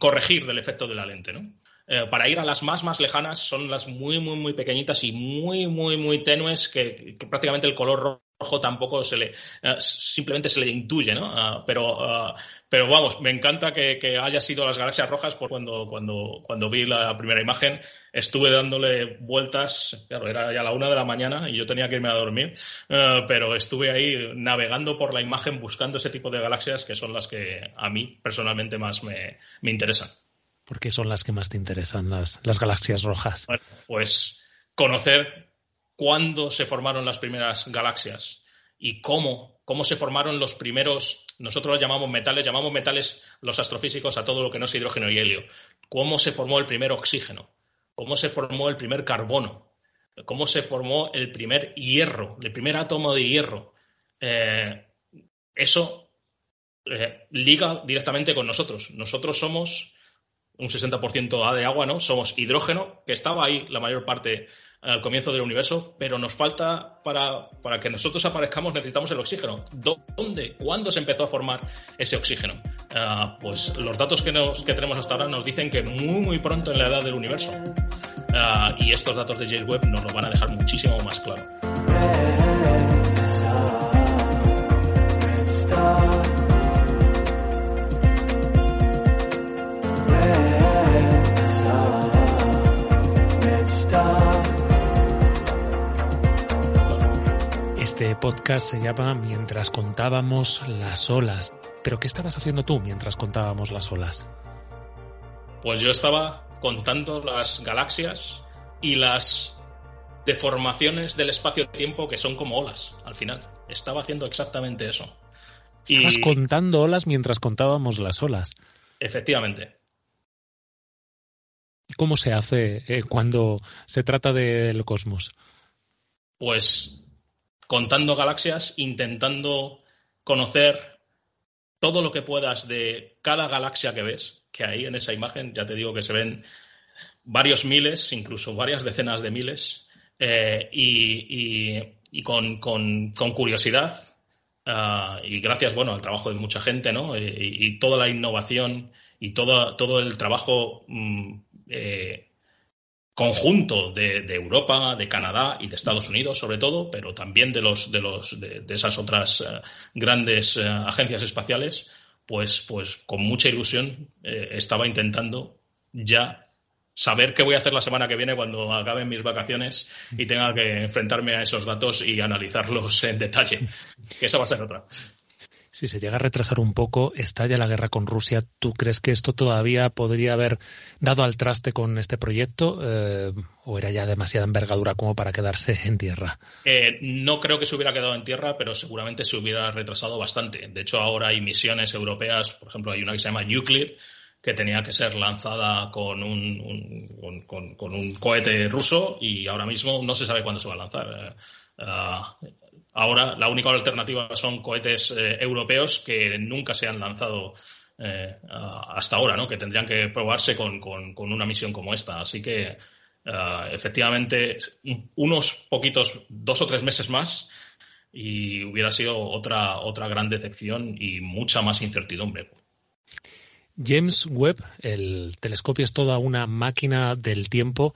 corregir 0.00 0.46
del 0.46 0.58
efecto 0.58 0.86
de 0.86 0.94
la 0.94 1.04
lente, 1.04 1.34
¿no? 1.34 1.52
Eh, 1.88 2.06
para 2.10 2.28
ir 2.28 2.40
a 2.40 2.44
las 2.44 2.64
más, 2.64 2.82
más 2.82 2.98
lejanas 2.98 3.38
son 3.38 3.70
las 3.70 3.86
muy, 3.86 4.18
muy, 4.18 4.36
muy 4.36 4.54
pequeñitas 4.54 5.04
y 5.04 5.12
muy, 5.12 5.68
muy, 5.68 5.96
muy 5.96 6.24
tenues 6.24 6.68
que, 6.68 7.16
prácticamente 7.30 7.68
el 7.68 7.76
color 7.76 8.22
rojo 8.38 8.60
tampoco 8.60 9.02
se 9.02 9.16
le, 9.16 9.34
eh, 9.62 9.74
simplemente 9.78 10.48
se 10.48 10.60
le 10.60 10.68
intuye, 10.68 11.14
¿no? 11.14 11.26
Ah, 11.26 11.64
pero, 11.66 12.04
ah, 12.04 12.34
pero 12.68 12.88
vamos, 12.88 13.20
me 13.20 13.30
encanta 13.30 13.72
que, 13.72 14.18
haya 14.20 14.40
sido 14.40 14.66
las 14.66 14.78
galaxias 14.78 15.08
rojas, 15.08 15.34
por 15.36 15.48
cuando, 15.48 15.86
cuando, 15.88 16.42
cuando 16.42 16.68
vi 16.68 16.84
la 16.84 17.16
primera 17.16 17.40
imagen 17.40 17.80
estuve 18.12 18.50
dándole 18.50 19.16
vueltas, 19.20 20.06
claro, 20.08 20.28
era 20.28 20.52
ya 20.52 20.62
la 20.62 20.72
una 20.72 20.88
de 20.88 20.94
la 20.94 21.04
mañana 21.04 21.48
y 21.48 21.56
yo 21.56 21.66
tenía 21.66 21.88
que 21.88 21.96
irme 21.96 22.10
a 22.10 22.14
dormir, 22.14 22.54
eh, 22.88 23.22
pero 23.26 23.54
estuve 23.54 23.90
ahí 23.90 24.32
navegando 24.34 24.98
por 24.98 25.14
la 25.14 25.22
imagen 25.22 25.60
buscando 25.60 25.96
ese 25.96 26.10
tipo 26.10 26.30
de 26.30 26.40
galaxias 26.40 26.84
que 26.84 26.94
son 26.94 27.12
las 27.12 27.28
que 27.28 27.60
a 27.76 27.88
mí 27.90 28.18
personalmente 28.22 28.78
más 28.78 29.02
me, 29.02 29.38
me 29.62 29.70
interesan. 29.70 30.08
¿Por 30.64 30.80
qué 30.80 30.90
son 30.90 31.08
las 31.08 31.22
que 31.22 31.32
más 31.32 31.48
te 31.48 31.56
interesan, 31.56 32.10
las, 32.10 32.40
las 32.42 32.58
galaxias 32.58 33.04
rojas? 33.04 33.46
Bueno, 33.46 33.62
pues 33.86 34.44
conocer 34.74 35.45
cuándo 35.96 36.50
se 36.50 36.66
formaron 36.66 37.04
las 37.04 37.18
primeras 37.18 37.68
galaxias 37.68 38.44
y 38.78 39.00
cómo, 39.00 39.60
cómo 39.64 39.84
se 39.84 39.96
formaron 39.96 40.38
los 40.38 40.54
primeros, 40.54 41.26
nosotros 41.38 41.74
los 41.74 41.80
llamamos 41.80 42.10
metales, 42.10 42.44
llamamos 42.44 42.72
metales 42.72 43.22
los 43.40 43.58
astrofísicos 43.58 44.18
a 44.18 44.24
todo 44.24 44.42
lo 44.42 44.50
que 44.50 44.58
no 44.58 44.66
es 44.66 44.74
hidrógeno 44.74 45.10
y 45.10 45.18
helio. 45.18 45.44
Cómo 45.88 46.18
se 46.18 46.32
formó 46.32 46.58
el 46.58 46.66
primer 46.66 46.92
oxígeno, 46.92 47.50
cómo 47.94 48.16
se 48.16 48.28
formó 48.28 48.68
el 48.68 48.76
primer 48.76 49.04
carbono, 49.04 49.72
cómo 50.24 50.46
se 50.46 50.62
formó 50.62 51.10
el 51.12 51.32
primer 51.32 51.74
hierro, 51.74 52.36
el 52.42 52.52
primer 52.52 52.76
átomo 52.76 53.14
de 53.14 53.24
hierro. 53.24 53.72
Eh, 54.20 54.86
eso 55.54 56.10
eh, 56.84 57.26
liga 57.30 57.82
directamente 57.84 58.34
con 58.34 58.46
nosotros. 58.46 58.90
Nosotros 58.92 59.38
somos 59.38 59.94
un 60.58 60.68
60% 60.68 61.54
de 61.54 61.64
agua, 61.64 61.86
¿no? 61.86 62.00
Somos 62.00 62.38
hidrógeno, 62.38 63.02
que 63.06 63.12
estaba 63.12 63.44
ahí 63.44 63.66
la 63.68 63.80
mayor 63.80 64.04
parte 64.04 64.48
al 64.86 65.00
comienzo 65.00 65.32
del 65.32 65.42
universo, 65.42 65.94
pero 65.98 66.18
nos 66.18 66.34
falta 66.34 67.02
para, 67.02 67.50
para, 67.62 67.80
que 67.80 67.90
nosotros 67.90 68.24
aparezcamos 68.24 68.72
necesitamos 68.72 69.10
el 69.10 69.18
oxígeno. 69.18 69.64
¿Dónde? 69.72 70.54
¿Cuándo 70.54 70.92
se 70.92 71.00
empezó 71.00 71.24
a 71.24 71.26
formar 71.26 71.60
ese 71.98 72.16
oxígeno? 72.16 72.54
Ah, 72.94 73.36
pues 73.40 73.76
los 73.76 73.98
datos 73.98 74.22
que, 74.22 74.32
nos, 74.32 74.62
que 74.62 74.74
tenemos 74.74 74.96
hasta 74.96 75.14
ahora 75.14 75.28
nos 75.28 75.44
dicen 75.44 75.70
que 75.70 75.82
muy, 75.82 76.20
muy 76.20 76.38
pronto 76.38 76.70
en 76.70 76.78
la 76.78 76.86
edad 76.86 77.02
del 77.02 77.14
universo. 77.14 77.52
Ah, 78.32 78.76
y 78.78 78.92
estos 78.92 79.16
datos 79.16 79.38
de 79.38 79.46
James 79.46 79.68
Webb 79.68 79.86
nos 79.86 80.04
lo 80.04 80.14
van 80.14 80.26
a 80.26 80.30
dejar 80.30 80.50
muchísimo 80.50 80.96
más 81.00 81.18
claro. 81.20 81.42
Este 97.96 98.14
podcast 98.14 98.72
se 98.72 98.78
llama 98.78 99.14
Mientras 99.14 99.70
contábamos 99.70 100.68
las 100.68 101.08
olas. 101.08 101.54
¿Pero 101.82 101.98
qué 101.98 102.06
estabas 102.06 102.36
haciendo 102.36 102.62
tú 102.62 102.78
mientras 102.78 103.16
contábamos 103.16 103.70
las 103.70 103.90
olas? 103.90 104.28
Pues 105.62 105.80
yo 105.80 105.90
estaba 105.90 106.46
contando 106.60 107.24
las 107.24 107.64
galaxias 107.64 108.44
y 108.82 108.96
las 108.96 109.62
deformaciones 110.26 111.16
del 111.16 111.30
espacio-tiempo 111.30 112.06
que 112.06 112.18
son 112.18 112.36
como 112.36 112.58
olas 112.58 112.98
al 113.06 113.14
final. 113.14 113.48
Estaba 113.66 114.02
haciendo 114.02 114.26
exactamente 114.26 114.86
eso. 114.86 115.16
Estabas 115.88 116.18
contando 116.18 116.82
olas 116.82 117.06
mientras 117.06 117.40
contábamos 117.40 117.98
las 117.98 118.22
olas. 118.22 118.50
Efectivamente. 119.00 119.78
¿Cómo 121.96 122.18
se 122.18 122.34
hace 122.34 122.84
eh, 122.88 123.04
cuando 123.04 123.56
se 123.86 124.02
trata 124.02 124.34
del 124.34 124.84
cosmos? 124.84 125.34
Pues 126.36 127.05
contando 127.66 128.16
galaxias, 128.16 128.74
intentando 128.76 129.82
conocer 130.24 130.98
todo 131.78 132.02
lo 132.02 132.10
que 132.10 132.22
puedas 132.22 132.68
de 132.68 133.18
cada 133.22 133.48
galaxia 133.48 133.94
que 133.94 134.02
ves, 134.02 134.42
que 134.50 134.64
ahí 134.64 134.86
en 134.86 134.94
esa 134.94 135.12
imagen 135.12 135.54
ya 135.54 135.66
te 135.66 135.74
digo 135.74 135.94
que 135.94 136.02
se 136.02 136.12
ven 136.12 136.44
varios 137.24 137.64
miles, 137.64 138.12
incluso 138.12 138.54
varias 138.54 138.84
decenas 138.84 139.22
de 139.22 139.30
miles, 139.30 139.88
eh, 140.18 140.68
y, 140.72 142.22
con, 142.22 143.12
curiosidad. 143.12 144.14
Ah, 144.64 145.20
y 145.22 145.38
gracias 145.40 145.74
bueno 145.74 145.92
al 145.92 146.00
trabajo 146.00 146.28
de 146.30 146.34
mucha 146.34 146.60
gente 146.60 146.92
¿no? 146.92 147.14
Eh, 147.14 147.36
y, 147.38 147.78
toda 147.78 147.96
la 147.98 148.08
innovación 148.08 148.90
y 149.20 149.30
todo, 149.30 149.76
todo 149.76 150.00
el 150.00 150.16
trabajo 150.16 150.84
mm, 150.88 151.38
conjunto 153.16 153.92
de, 153.92 154.26
Europa, 154.28 154.94
de 154.94 155.08
Canadá 155.08 155.56
y 155.58 155.68
de 155.68 155.74
Estados 155.74 156.10
Unidos, 156.10 156.38
sobre 156.38 156.58
todo, 156.58 156.90
pero 156.90 157.14
también 157.14 157.50
de, 157.50 157.62
los, 157.62 157.90
de, 157.90 158.02
los, 158.02 158.38
de, 158.38 158.62
esas 158.68 158.98
otras 158.98 159.40
eh, 159.40 159.62
grandes 159.94 160.58
eh, 160.58 160.68
agencias 160.68 161.22
espaciales, 161.22 161.90
pues, 162.26 162.60
pues 162.60 162.98
con 163.06 163.22
mucha 163.22 163.48
ilusión 163.48 164.10
eh, 164.22 164.50
estaba 164.52 164.86
intentando 164.86 165.56
ya 165.94 166.46
saber 166.92 167.32
qué 167.32 167.42
voy 167.42 167.54
a 167.54 167.58
hacer 167.58 167.72
la 167.72 167.80
semana 167.80 168.06
que 168.06 168.16
viene 168.16 168.36
cuando 168.36 168.70
acaben 168.70 169.08
mis 169.08 169.22
vacaciones 169.22 169.90
y 170.12 170.26
tenga 170.26 170.52
que 170.52 170.82
enfrentarme 170.82 171.36
a 171.36 171.42
esos 171.42 171.64
datos 171.64 172.06
y 172.06 172.20
analizarlos 172.20 173.02
en 173.04 173.18
detalle, 173.18 173.60
esa 174.20 174.36
va 174.36 174.44
a 174.44 174.46
ser 174.46 174.60
otra. 174.60 174.84
Si 175.76 175.88
se 175.88 176.00
llega 176.00 176.16
a 176.16 176.18
retrasar 176.18 176.58
un 176.58 176.72
poco, 176.72 177.12
estalla 177.16 177.58
la 177.58 177.66
guerra 177.66 177.90
con 177.90 178.06
Rusia, 178.06 178.40
¿tú 178.58 178.72
crees 178.72 179.02
que 179.02 179.10
esto 179.10 179.34
todavía 179.34 179.90
podría 179.90 180.32
haber 180.32 180.58
dado 181.00 181.22
al 181.22 181.36
traste 181.36 181.74
con 181.74 181.98
este 181.98 182.16
proyecto 182.16 182.78
eh, 182.82 183.34
o 183.66 183.76
era 183.76 183.90
ya 183.90 184.06
demasiada 184.06 184.46
envergadura 184.46 184.94
como 184.94 185.14
para 185.14 185.32
quedarse 185.32 185.78
en 185.84 185.98
tierra? 185.98 186.38
Eh, 186.64 186.96
no 187.02 187.40
creo 187.40 187.58
que 187.58 187.66
se 187.66 187.74
hubiera 187.74 187.92
quedado 187.92 188.14
en 188.14 188.24
tierra, 188.24 188.56
pero 188.56 188.74
seguramente 188.74 189.22
se 189.22 189.36
hubiera 189.36 189.70
retrasado 189.70 190.16
bastante. 190.16 190.66
De 190.66 190.80
hecho, 190.80 190.98
ahora 190.98 191.28
hay 191.28 191.42
misiones 191.42 191.92
europeas, 191.92 192.54
por 192.54 192.70
ejemplo, 192.70 192.92
hay 192.92 193.02
una 193.02 193.12
que 193.12 193.18
se 193.18 193.28
llama 193.28 193.42
Euclid, 193.42 193.98
que 194.40 194.54
tenía 194.54 194.82
que 194.82 194.92
ser 194.92 195.14
lanzada 195.14 195.90
con 195.90 196.22
un, 196.22 197.44
con, 197.46 197.92
un 197.92 198.14
cohete 198.14 198.66
ruso 198.68 199.18
y 199.20 199.46
ahora 199.46 199.66
mismo 199.66 200.02
no 200.02 200.14
se 200.14 200.24
sabe 200.24 200.42
cuándo 200.42 200.58
se 200.58 200.68
va 200.68 200.74
a 200.74 200.78
lanzar. 200.78 201.36
Eh, 201.76 202.54
Ahora 202.98 203.36
la 203.36 203.50
única 203.50 203.68
alternativa 203.68 204.34
son 204.34 204.62
cohetes 204.62 205.10
eh, 205.10 205.36
europeos 205.38 206.00
que 206.00 206.38
nunca 206.38 206.72
se 206.72 206.88
han 206.88 206.98
lanzado 206.98 207.52
eh, 207.98 208.36
hasta 208.48 209.16
ahora, 209.16 209.36
¿no? 209.36 209.46
que 209.46 209.58
tendrían 209.58 209.84
que 209.84 210.08
probarse 210.08 210.56
con, 210.56 210.80
una 211.14 211.44
misión 211.44 211.74
como 211.74 211.92
esta. 211.92 212.20
Así 212.20 212.40
que 212.40 212.68
eh, 212.68 213.68
efectivamente 213.70 214.56
unos 215.16 215.66
poquitos, 215.68 216.24
dos 216.30 216.62
o 216.62 216.66
tres 216.66 216.82
meses 216.82 217.10
más 217.10 217.50
y 218.10 218.64
hubiera 218.64 218.90
sido 218.90 219.18
otra, 219.20 219.80
otra 219.80 220.08
gran 220.08 220.30
decepción 220.30 220.96
y 220.98 221.20
mucha 221.20 221.60
más 221.60 221.82
incertidumbre. 221.82 222.50
James 223.76 224.24
Webb, 224.24 224.64
el 224.80 225.36
telescopio 225.38 225.84
es 225.84 225.92
toda 225.92 226.16
una 226.16 226.46
máquina 226.46 227.14
del 227.14 227.50
tiempo 227.50 227.94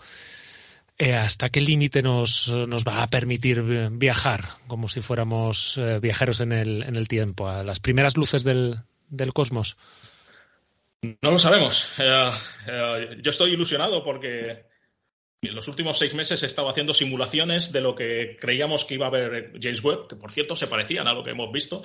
eh, 1.00 1.14
¿Hasta 1.14 1.48
qué 1.48 1.62
límite 1.62 2.02
nos, 2.02 2.52
va 2.52 3.02
a 3.02 3.08
permitir 3.08 3.62
viajar, 3.92 4.44
como 4.66 4.86
si 4.86 5.00
fuéramos 5.00 5.78
eh, 5.78 5.98
viajeros 5.98 6.40
en 6.40 6.52
el, 6.52 6.82
en 6.82 6.94
el, 6.94 7.08
tiempo, 7.08 7.48
a 7.48 7.64
las 7.64 7.80
primeras 7.80 8.18
luces 8.18 8.44
del, 8.44 8.82
cosmos? 9.32 9.78
No 11.00 11.30
lo 11.30 11.38
sabemos. 11.38 11.88
Eh, 11.98 13.16
yo 13.22 13.30
estoy 13.30 13.52
ilusionado 13.54 14.04
porque 14.04 14.66
en 15.40 15.54
los 15.54 15.68
últimos 15.68 15.96
seis 15.96 16.12
meses 16.12 16.42
he 16.42 16.46
estado 16.46 16.68
haciendo 16.68 16.92
simulaciones 16.92 17.72
de 17.72 17.80
lo 17.80 17.94
que 17.94 18.36
creíamos 18.38 18.84
que 18.84 18.94
iba 18.94 19.06
a 19.06 19.08
haber 19.08 19.52
James 19.58 19.82
Webb, 19.82 20.06
que 20.06 20.16
por 20.16 20.32
cierto 20.32 20.54
se 20.54 20.66
parecían 20.66 21.08
a 21.08 21.14
lo 21.14 21.24
que 21.24 21.30
hemos 21.30 21.50
visto, 21.50 21.82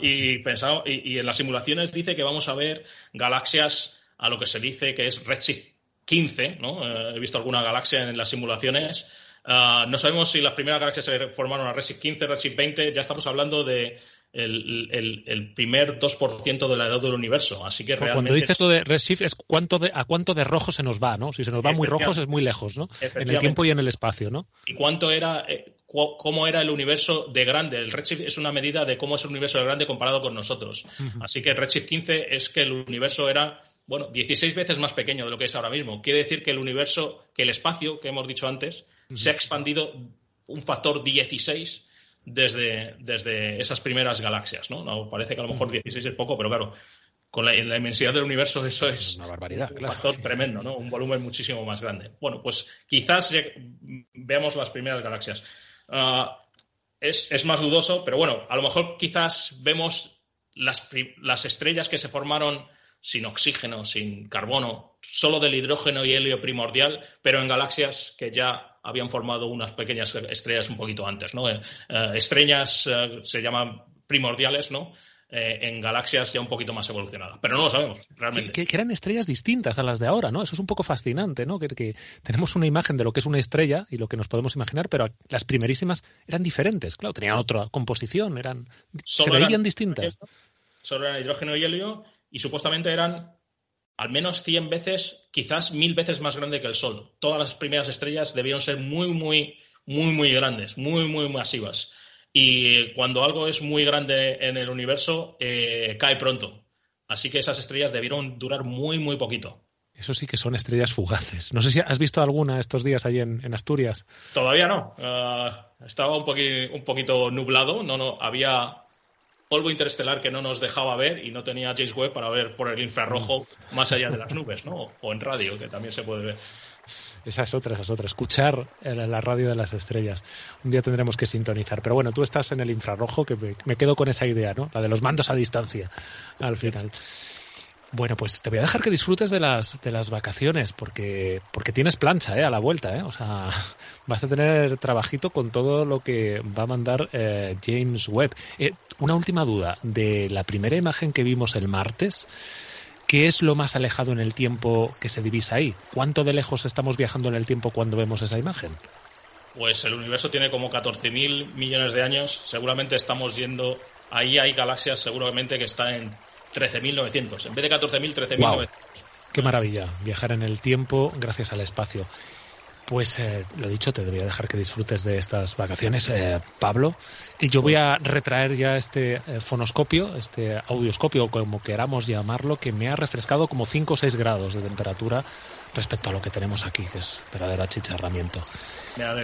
y, 0.00 0.40
y 0.40 1.18
en 1.18 1.26
las 1.26 1.36
simulaciones 1.36 1.92
dice 1.92 2.16
que 2.16 2.22
vamos 2.22 2.48
a 2.48 2.54
ver 2.54 2.86
galaxias 3.12 4.02
a 4.16 4.30
lo 4.30 4.38
que 4.38 4.46
se 4.46 4.60
dice 4.60 4.94
que 4.94 5.06
es 5.06 5.26
redshift 5.26 5.73
15, 6.04 6.58
¿no? 6.60 6.86
Eh, 6.86 7.16
he 7.16 7.18
visto 7.18 7.38
alguna 7.38 7.62
galaxia 7.62 8.08
en 8.08 8.16
las 8.16 8.28
simulaciones. 8.28 9.06
Ah, 9.44 9.86
no 9.88 9.98
sabemos 9.98 10.30
si 10.30 10.40
las 10.40 10.54
primeras 10.54 10.80
galaxias 10.80 11.04
se 11.04 11.28
formaron 11.28 11.66
a 11.66 11.72
Redshift 11.72 12.00
15, 12.00 12.26
Redshift 12.26 12.56
20, 12.56 12.94
ya 12.94 13.00
estamos 13.00 13.26
hablando 13.26 13.62
de 13.62 13.98
el, 14.34 15.52
primer 15.54 15.98
2% 15.98 16.68
de 16.68 16.76
la 16.76 16.86
edad 16.86 17.00
del 17.00 17.14
universo. 17.14 17.64
Así 17.64 17.84
que 17.84 17.94
realmente... 17.94 18.14
Cuando 18.14 18.34
dices 18.34 18.50
esto 18.50 18.68
de 18.68 18.82
Redshift 18.82 19.22
es 19.22 19.34
cuánto 19.34 19.78
de, 19.78 19.90
a 19.94 20.04
cuánto 20.04 20.34
de 20.34 20.44
rojo 20.44 20.72
se 20.72 20.82
nos 20.82 21.00
va, 21.00 21.16
¿no? 21.16 21.32
Si 21.32 21.44
se 21.44 21.50
nos 21.50 21.64
va 21.64 21.72
muy 21.72 21.86
rojos 21.86 22.18
es 22.18 22.26
muy 22.26 22.42
lejos, 22.42 22.76
¿no? 22.76 22.88
En 23.00 23.28
el 23.28 23.38
tiempo 23.38 23.64
y 23.64 23.70
en 23.70 23.78
el 23.78 23.88
espacio, 23.88 24.30
¿no? 24.30 24.46
¿Y 24.66 24.74
cuánto 24.74 25.10
era, 25.10 25.44
eh, 25.48 25.76
cómo 25.86 26.46
era 26.46 26.62
el 26.62 26.70
universo 26.70 27.28
de 27.32 27.44
grande? 27.44 27.76
El 27.76 27.92
Redshift 27.92 28.22
es 28.22 28.38
una 28.38 28.50
medida 28.50 28.84
de 28.84 28.96
cómo 28.96 29.16
es 29.16 29.24
el 29.24 29.30
universo 29.30 29.58
de 29.58 29.64
grande 29.64 29.86
comparado 29.86 30.20
con 30.20 30.34
nosotros. 30.34 30.86
Así 31.20 31.42
que 31.42 31.54
Redshift 31.54 31.86
15 31.86 32.34
es 32.34 32.48
que 32.48 32.62
el 32.62 32.72
universo 32.72 33.28
era 33.28 33.60
bueno, 33.86 34.08
16 34.08 34.54
veces 34.54 34.78
más 34.78 34.94
pequeño 34.94 35.24
de 35.24 35.30
lo 35.30 35.38
que 35.38 35.44
es 35.44 35.54
ahora 35.54 35.70
mismo. 35.70 36.00
Quiere 36.00 36.20
decir 36.20 36.42
que 36.42 36.50
el 36.50 36.58
universo, 36.58 37.26
que 37.34 37.42
el 37.42 37.50
espacio, 37.50 38.00
que 38.00 38.08
hemos 38.08 38.26
dicho 38.26 38.48
antes, 38.48 38.86
se 39.12 39.30
ha 39.30 39.32
expandido 39.32 39.92
un 40.46 40.62
factor 40.62 41.04
16 41.04 41.86
desde, 42.24 42.96
desde 42.98 43.60
esas 43.60 43.80
primeras 43.80 44.20
galaxias, 44.20 44.70
¿no? 44.70 45.10
Parece 45.10 45.34
que 45.34 45.40
a 45.40 45.44
lo 45.44 45.52
mejor 45.52 45.70
16 45.70 46.04
es 46.06 46.14
poco, 46.14 46.36
pero 46.36 46.48
claro, 46.48 46.72
con 47.30 47.44
la, 47.44 47.54
inmensidad 47.54 48.14
del 48.14 48.24
universo 48.24 48.64
eso 48.64 48.88
es 48.88 49.16
una 49.16 49.26
barbaridad, 49.26 49.70
un 49.72 49.88
factor 49.88 50.16
tremendo, 50.16 50.62
¿no? 50.62 50.76
Un 50.76 50.88
volumen 50.88 51.20
muchísimo 51.22 51.64
más 51.64 51.82
grande. 51.82 52.12
Bueno, 52.20 52.42
pues 52.42 52.84
quizás 52.86 53.34
veamos 54.14 54.56
las 54.56 54.70
primeras 54.70 55.02
galaxias. 55.02 55.44
Ah, 55.88 56.40
es, 57.00 57.30
es, 57.30 57.44
más 57.44 57.60
dudoso, 57.60 58.04
pero 58.04 58.16
bueno, 58.16 58.46
a 58.48 58.56
lo 58.56 58.62
mejor 58.62 58.96
quizás 58.96 59.58
vemos 59.62 60.22
las, 60.54 60.88
las 61.20 61.44
estrellas 61.44 61.90
que 61.90 61.98
se 61.98 62.08
formaron 62.08 62.64
sin 63.04 63.26
oxígeno, 63.26 63.84
sin 63.84 64.30
carbono, 64.30 64.96
solo 65.02 65.38
del 65.38 65.54
hidrógeno 65.54 66.06
y 66.06 66.14
helio 66.14 66.40
primordial, 66.40 67.00
pero 67.20 67.42
en 67.42 67.48
galaxias 67.48 68.14
que 68.18 68.30
ya 68.30 68.78
habían 68.82 69.10
formado 69.10 69.46
unas 69.46 69.72
pequeñas 69.72 70.14
estrellas 70.30 70.70
un 70.70 70.78
poquito 70.78 71.06
antes, 71.06 71.34
¿no? 71.34 71.50
Eh, 71.50 71.60
eh, 71.90 72.12
estrellas 72.14 72.86
eh, 72.86 73.20
se 73.22 73.42
llaman 73.42 73.82
primordiales, 74.06 74.70
¿no? 74.70 74.92
en 75.36 75.80
galaxias 75.80 76.32
ya 76.32 76.40
un 76.40 76.46
poquito 76.46 76.72
más 76.72 76.88
evolucionadas. 76.88 77.38
Pero 77.42 77.56
no 77.56 77.64
lo 77.64 77.68
sabemos, 77.68 78.06
realmente. 78.16 78.52
que, 78.52 78.76
eran 78.76 78.92
estrellas 78.92 79.26
distintas 79.26 79.80
a 79.80 79.82
las 79.82 79.98
de 79.98 80.06
ahora, 80.06 80.30
¿no? 80.30 80.42
Eso 80.42 80.54
es 80.54 80.60
un 80.60 80.66
poco 80.66 80.84
fascinante, 80.84 81.44
¿no? 81.44 81.58
Que, 81.58 81.96
tenemos 82.22 82.54
una 82.54 82.66
imagen 82.66 82.96
de 82.96 83.02
lo 83.02 83.10
que 83.10 83.18
es 83.18 83.26
una 83.26 83.40
estrella 83.40 83.84
y 83.90 83.96
lo 83.96 84.06
que 84.06 84.16
nos 84.16 84.28
podemos 84.28 84.54
imaginar, 84.54 84.88
pero 84.88 85.08
las 85.28 85.42
primerísimas 85.42 86.04
eran 86.28 86.44
diferentes, 86.44 86.96
claro, 86.96 87.14
tenían 87.14 87.36
otra 87.36 87.68
composición, 87.68 88.38
eran, 88.38 88.68
se 89.04 89.28
veían 89.28 89.64
distintas. 89.64 90.18
Solo 90.82 91.08
eran 91.08 91.20
hidrógeno 91.20 91.56
y 91.56 91.64
helio 91.64 92.04
y 92.34 92.40
supuestamente 92.40 92.90
eran 92.90 93.38
al 93.96 94.10
menos 94.10 94.42
100 94.42 94.68
veces, 94.68 95.28
quizás 95.30 95.70
mil 95.70 95.94
veces 95.94 96.20
más 96.20 96.36
grande 96.36 96.60
que 96.60 96.66
el 96.66 96.74
Sol. 96.74 97.12
Todas 97.20 97.38
las 97.38 97.54
primeras 97.54 97.88
estrellas 97.88 98.34
debieron 98.34 98.60
ser 98.60 98.78
muy, 98.78 99.06
muy, 99.06 99.56
muy, 99.86 100.10
muy 100.10 100.32
grandes, 100.32 100.76
muy, 100.76 101.06
muy 101.06 101.28
masivas. 101.28 101.92
Y 102.32 102.92
cuando 102.94 103.22
algo 103.22 103.46
es 103.46 103.62
muy 103.62 103.84
grande 103.84 104.38
en 104.40 104.56
el 104.56 104.68
universo, 104.68 105.36
eh, 105.38 105.96
cae 105.96 106.16
pronto. 106.16 106.64
Así 107.06 107.30
que 107.30 107.38
esas 107.38 107.60
estrellas 107.60 107.92
debieron 107.92 108.36
durar 108.36 108.64
muy, 108.64 108.98
muy 108.98 109.16
poquito. 109.16 109.64
Eso 109.92 110.12
sí 110.12 110.26
que 110.26 110.36
son 110.36 110.56
estrellas 110.56 110.92
fugaces. 110.92 111.54
No 111.54 111.62
sé 111.62 111.70
si 111.70 111.78
has 111.78 112.00
visto 112.00 112.20
alguna 112.20 112.58
estos 112.58 112.82
días 112.82 113.06
allí 113.06 113.20
en, 113.20 113.54
Asturias. 113.54 114.06
Todavía 114.32 114.66
no. 114.66 114.96
Eh, 114.98 115.50
estaba 115.86 116.16
un, 116.16 116.24
un 116.28 116.82
poquito 116.82 117.30
nublado. 117.30 117.84
No, 117.84 117.96
no, 117.96 118.18
había 118.20 118.83
polvo 119.48 119.70
interestelar 119.70 120.20
que 120.20 120.30
no 120.30 120.42
nos 120.42 120.60
dejaba 120.60 120.96
ver 120.96 121.24
y 121.24 121.30
no 121.30 121.44
tenía 121.44 121.74
James 121.76 121.94
Webb 121.94 122.12
para 122.12 122.28
ver 122.30 122.56
por 122.56 122.68
el 122.68 122.80
infrarrojo 122.80 123.46
más 123.72 123.92
allá 123.92 124.10
de 124.10 124.18
las 124.18 124.34
nubes, 124.34 124.64
¿no? 124.64 124.90
O 125.00 125.12
en 125.12 125.20
radio, 125.20 125.58
que 125.58 125.68
también 125.68 125.92
se 125.92 126.02
puede 126.02 126.26
ver. 126.26 126.36
Esa 127.24 127.42
es 127.42 127.54
otra, 127.54 127.72
esa 127.72 127.82
es 127.82 127.90
otra. 127.90 128.06
Escuchar 128.06 128.66
la 128.82 129.20
radio 129.20 129.48
de 129.48 129.54
las 129.54 129.72
estrellas. 129.72 130.24
Un 130.62 130.70
día 130.70 130.82
tendremos 130.82 131.16
que 131.16 131.26
sintonizar. 131.26 131.80
Pero 131.80 131.94
bueno, 131.94 132.12
tú 132.12 132.22
estás 132.22 132.52
en 132.52 132.60
el 132.60 132.70
infrarrojo, 132.70 133.24
que 133.24 133.36
me, 133.64 133.76
quedo 133.76 133.96
con 133.96 134.08
esa 134.08 134.26
idea, 134.26 134.52
¿no? 134.54 134.70
La 134.74 134.82
de 134.82 134.88
los 134.88 135.00
mandos 135.00 135.30
a 135.30 135.34
distancia, 135.34 135.90
al 136.38 136.56
final. 136.56 136.92
Bueno, 137.96 138.16
pues 138.16 138.42
te 138.42 138.50
voy 138.50 138.58
a 138.58 138.62
dejar 138.62 138.82
que 138.82 138.90
disfrutes 138.90 139.30
de 139.30 139.38
las, 139.38 139.80
de 139.80 139.92
las 139.92 140.10
vacaciones, 140.10 140.72
porque, 140.72 141.40
porque 141.52 141.70
tienes 141.70 141.94
plancha, 141.94 142.36
¿eh? 142.36 142.44
A 142.44 142.50
la 142.50 142.58
vuelta, 142.58 142.96
¿eh? 142.96 143.02
O 143.02 143.12
sea, 143.12 143.50
vas 144.06 144.24
a 144.24 144.28
tener 144.28 144.78
trabajito 144.78 145.30
con 145.30 145.52
todo 145.52 145.84
lo 145.84 146.00
que 146.00 146.40
va 146.40 146.64
a 146.64 146.66
mandar 146.66 147.08
eh, 147.12 147.56
James 147.64 148.08
Webb. 148.08 148.34
Eh, 148.58 148.72
una 148.98 149.14
última 149.14 149.44
duda. 149.44 149.78
De 149.84 150.28
la 150.28 150.42
primera 150.42 150.76
imagen 150.76 151.12
que 151.12 151.22
vimos 151.22 151.54
el 151.54 151.68
martes, 151.68 152.26
¿qué 153.06 153.28
es 153.28 153.42
lo 153.42 153.54
más 153.54 153.76
alejado 153.76 154.10
en 154.10 154.18
el 154.18 154.34
tiempo 154.34 154.92
que 154.98 155.08
se 155.08 155.22
divisa 155.22 155.54
ahí? 155.54 155.72
¿Cuánto 155.94 156.24
de 156.24 156.32
lejos 156.32 156.66
estamos 156.66 156.96
viajando 156.96 157.28
en 157.28 157.36
el 157.36 157.46
tiempo 157.46 157.70
cuando 157.70 157.96
vemos 157.96 158.22
esa 158.22 158.40
imagen? 158.40 158.72
Pues 159.56 159.84
el 159.84 159.94
universo 159.94 160.30
tiene 160.30 160.50
como 160.50 160.68
14.000 160.68 161.54
millones 161.54 161.92
de 161.92 162.02
años. 162.02 162.42
Seguramente 162.44 162.96
estamos 162.96 163.36
yendo. 163.36 163.78
Ahí 164.10 164.36
hay 164.36 164.52
galaxias, 164.52 164.98
seguramente 164.98 165.58
que 165.58 165.64
están 165.64 165.94
en 165.94 166.16
13.900. 166.54 167.46
En 167.46 167.54
vez 167.54 167.62
de 167.62 167.70
14.000, 167.70 168.14
13.900. 168.38 168.68
Qué 169.32 169.42
maravilla 169.42 169.88
viajar 170.04 170.30
en 170.30 170.42
el 170.42 170.60
tiempo 170.60 171.12
gracias 171.18 171.52
al 171.52 171.60
espacio. 171.60 172.06
Pues 172.86 173.18
eh, 173.18 173.44
lo 173.56 173.68
dicho, 173.68 173.92
te 173.92 174.04
debería 174.04 174.26
dejar 174.26 174.46
que 174.46 174.58
disfrutes 174.58 175.04
de 175.04 175.16
estas 175.16 175.56
vacaciones, 175.56 176.08
eh, 176.10 176.40
Pablo. 176.58 176.94
Y 177.40 177.48
yo 177.48 177.62
voy 177.62 177.74
a 177.76 177.96
retraer 177.96 178.54
ya 178.54 178.76
este 178.76 179.14
eh, 179.14 179.40
fonoscopio, 179.40 180.14
este 180.16 180.60
audioscopio, 180.68 181.28
como 181.28 181.62
queramos 181.62 182.06
llamarlo, 182.06 182.56
que 182.56 182.72
me 182.72 182.88
ha 182.88 182.94
refrescado 182.94 183.48
como 183.48 183.64
5 183.64 183.94
o 183.94 183.96
6 183.96 184.16
grados 184.16 184.54
de 184.54 184.60
temperatura 184.60 185.24
respecto 185.74 186.10
a 186.10 186.12
lo 186.12 186.20
que 186.20 186.30
tenemos 186.30 186.66
aquí, 186.66 186.84
que 186.84 186.98
es 186.98 187.22
verdadero 187.32 187.62
achicharramiento. 187.62 188.40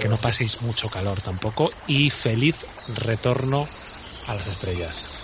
Que 0.01 0.09
no 0.09 0.17
paséis 0.17 0.63
mucho 0.63 0.89
calor 0.89 1.21
tampoco 1.21 1.71
y 1.87 2.11
feliz 2.11 2.57
retorno 2.89 3.69
a 4.27 4.35
las 4.35 4.49
estrellas. 4.49 5.20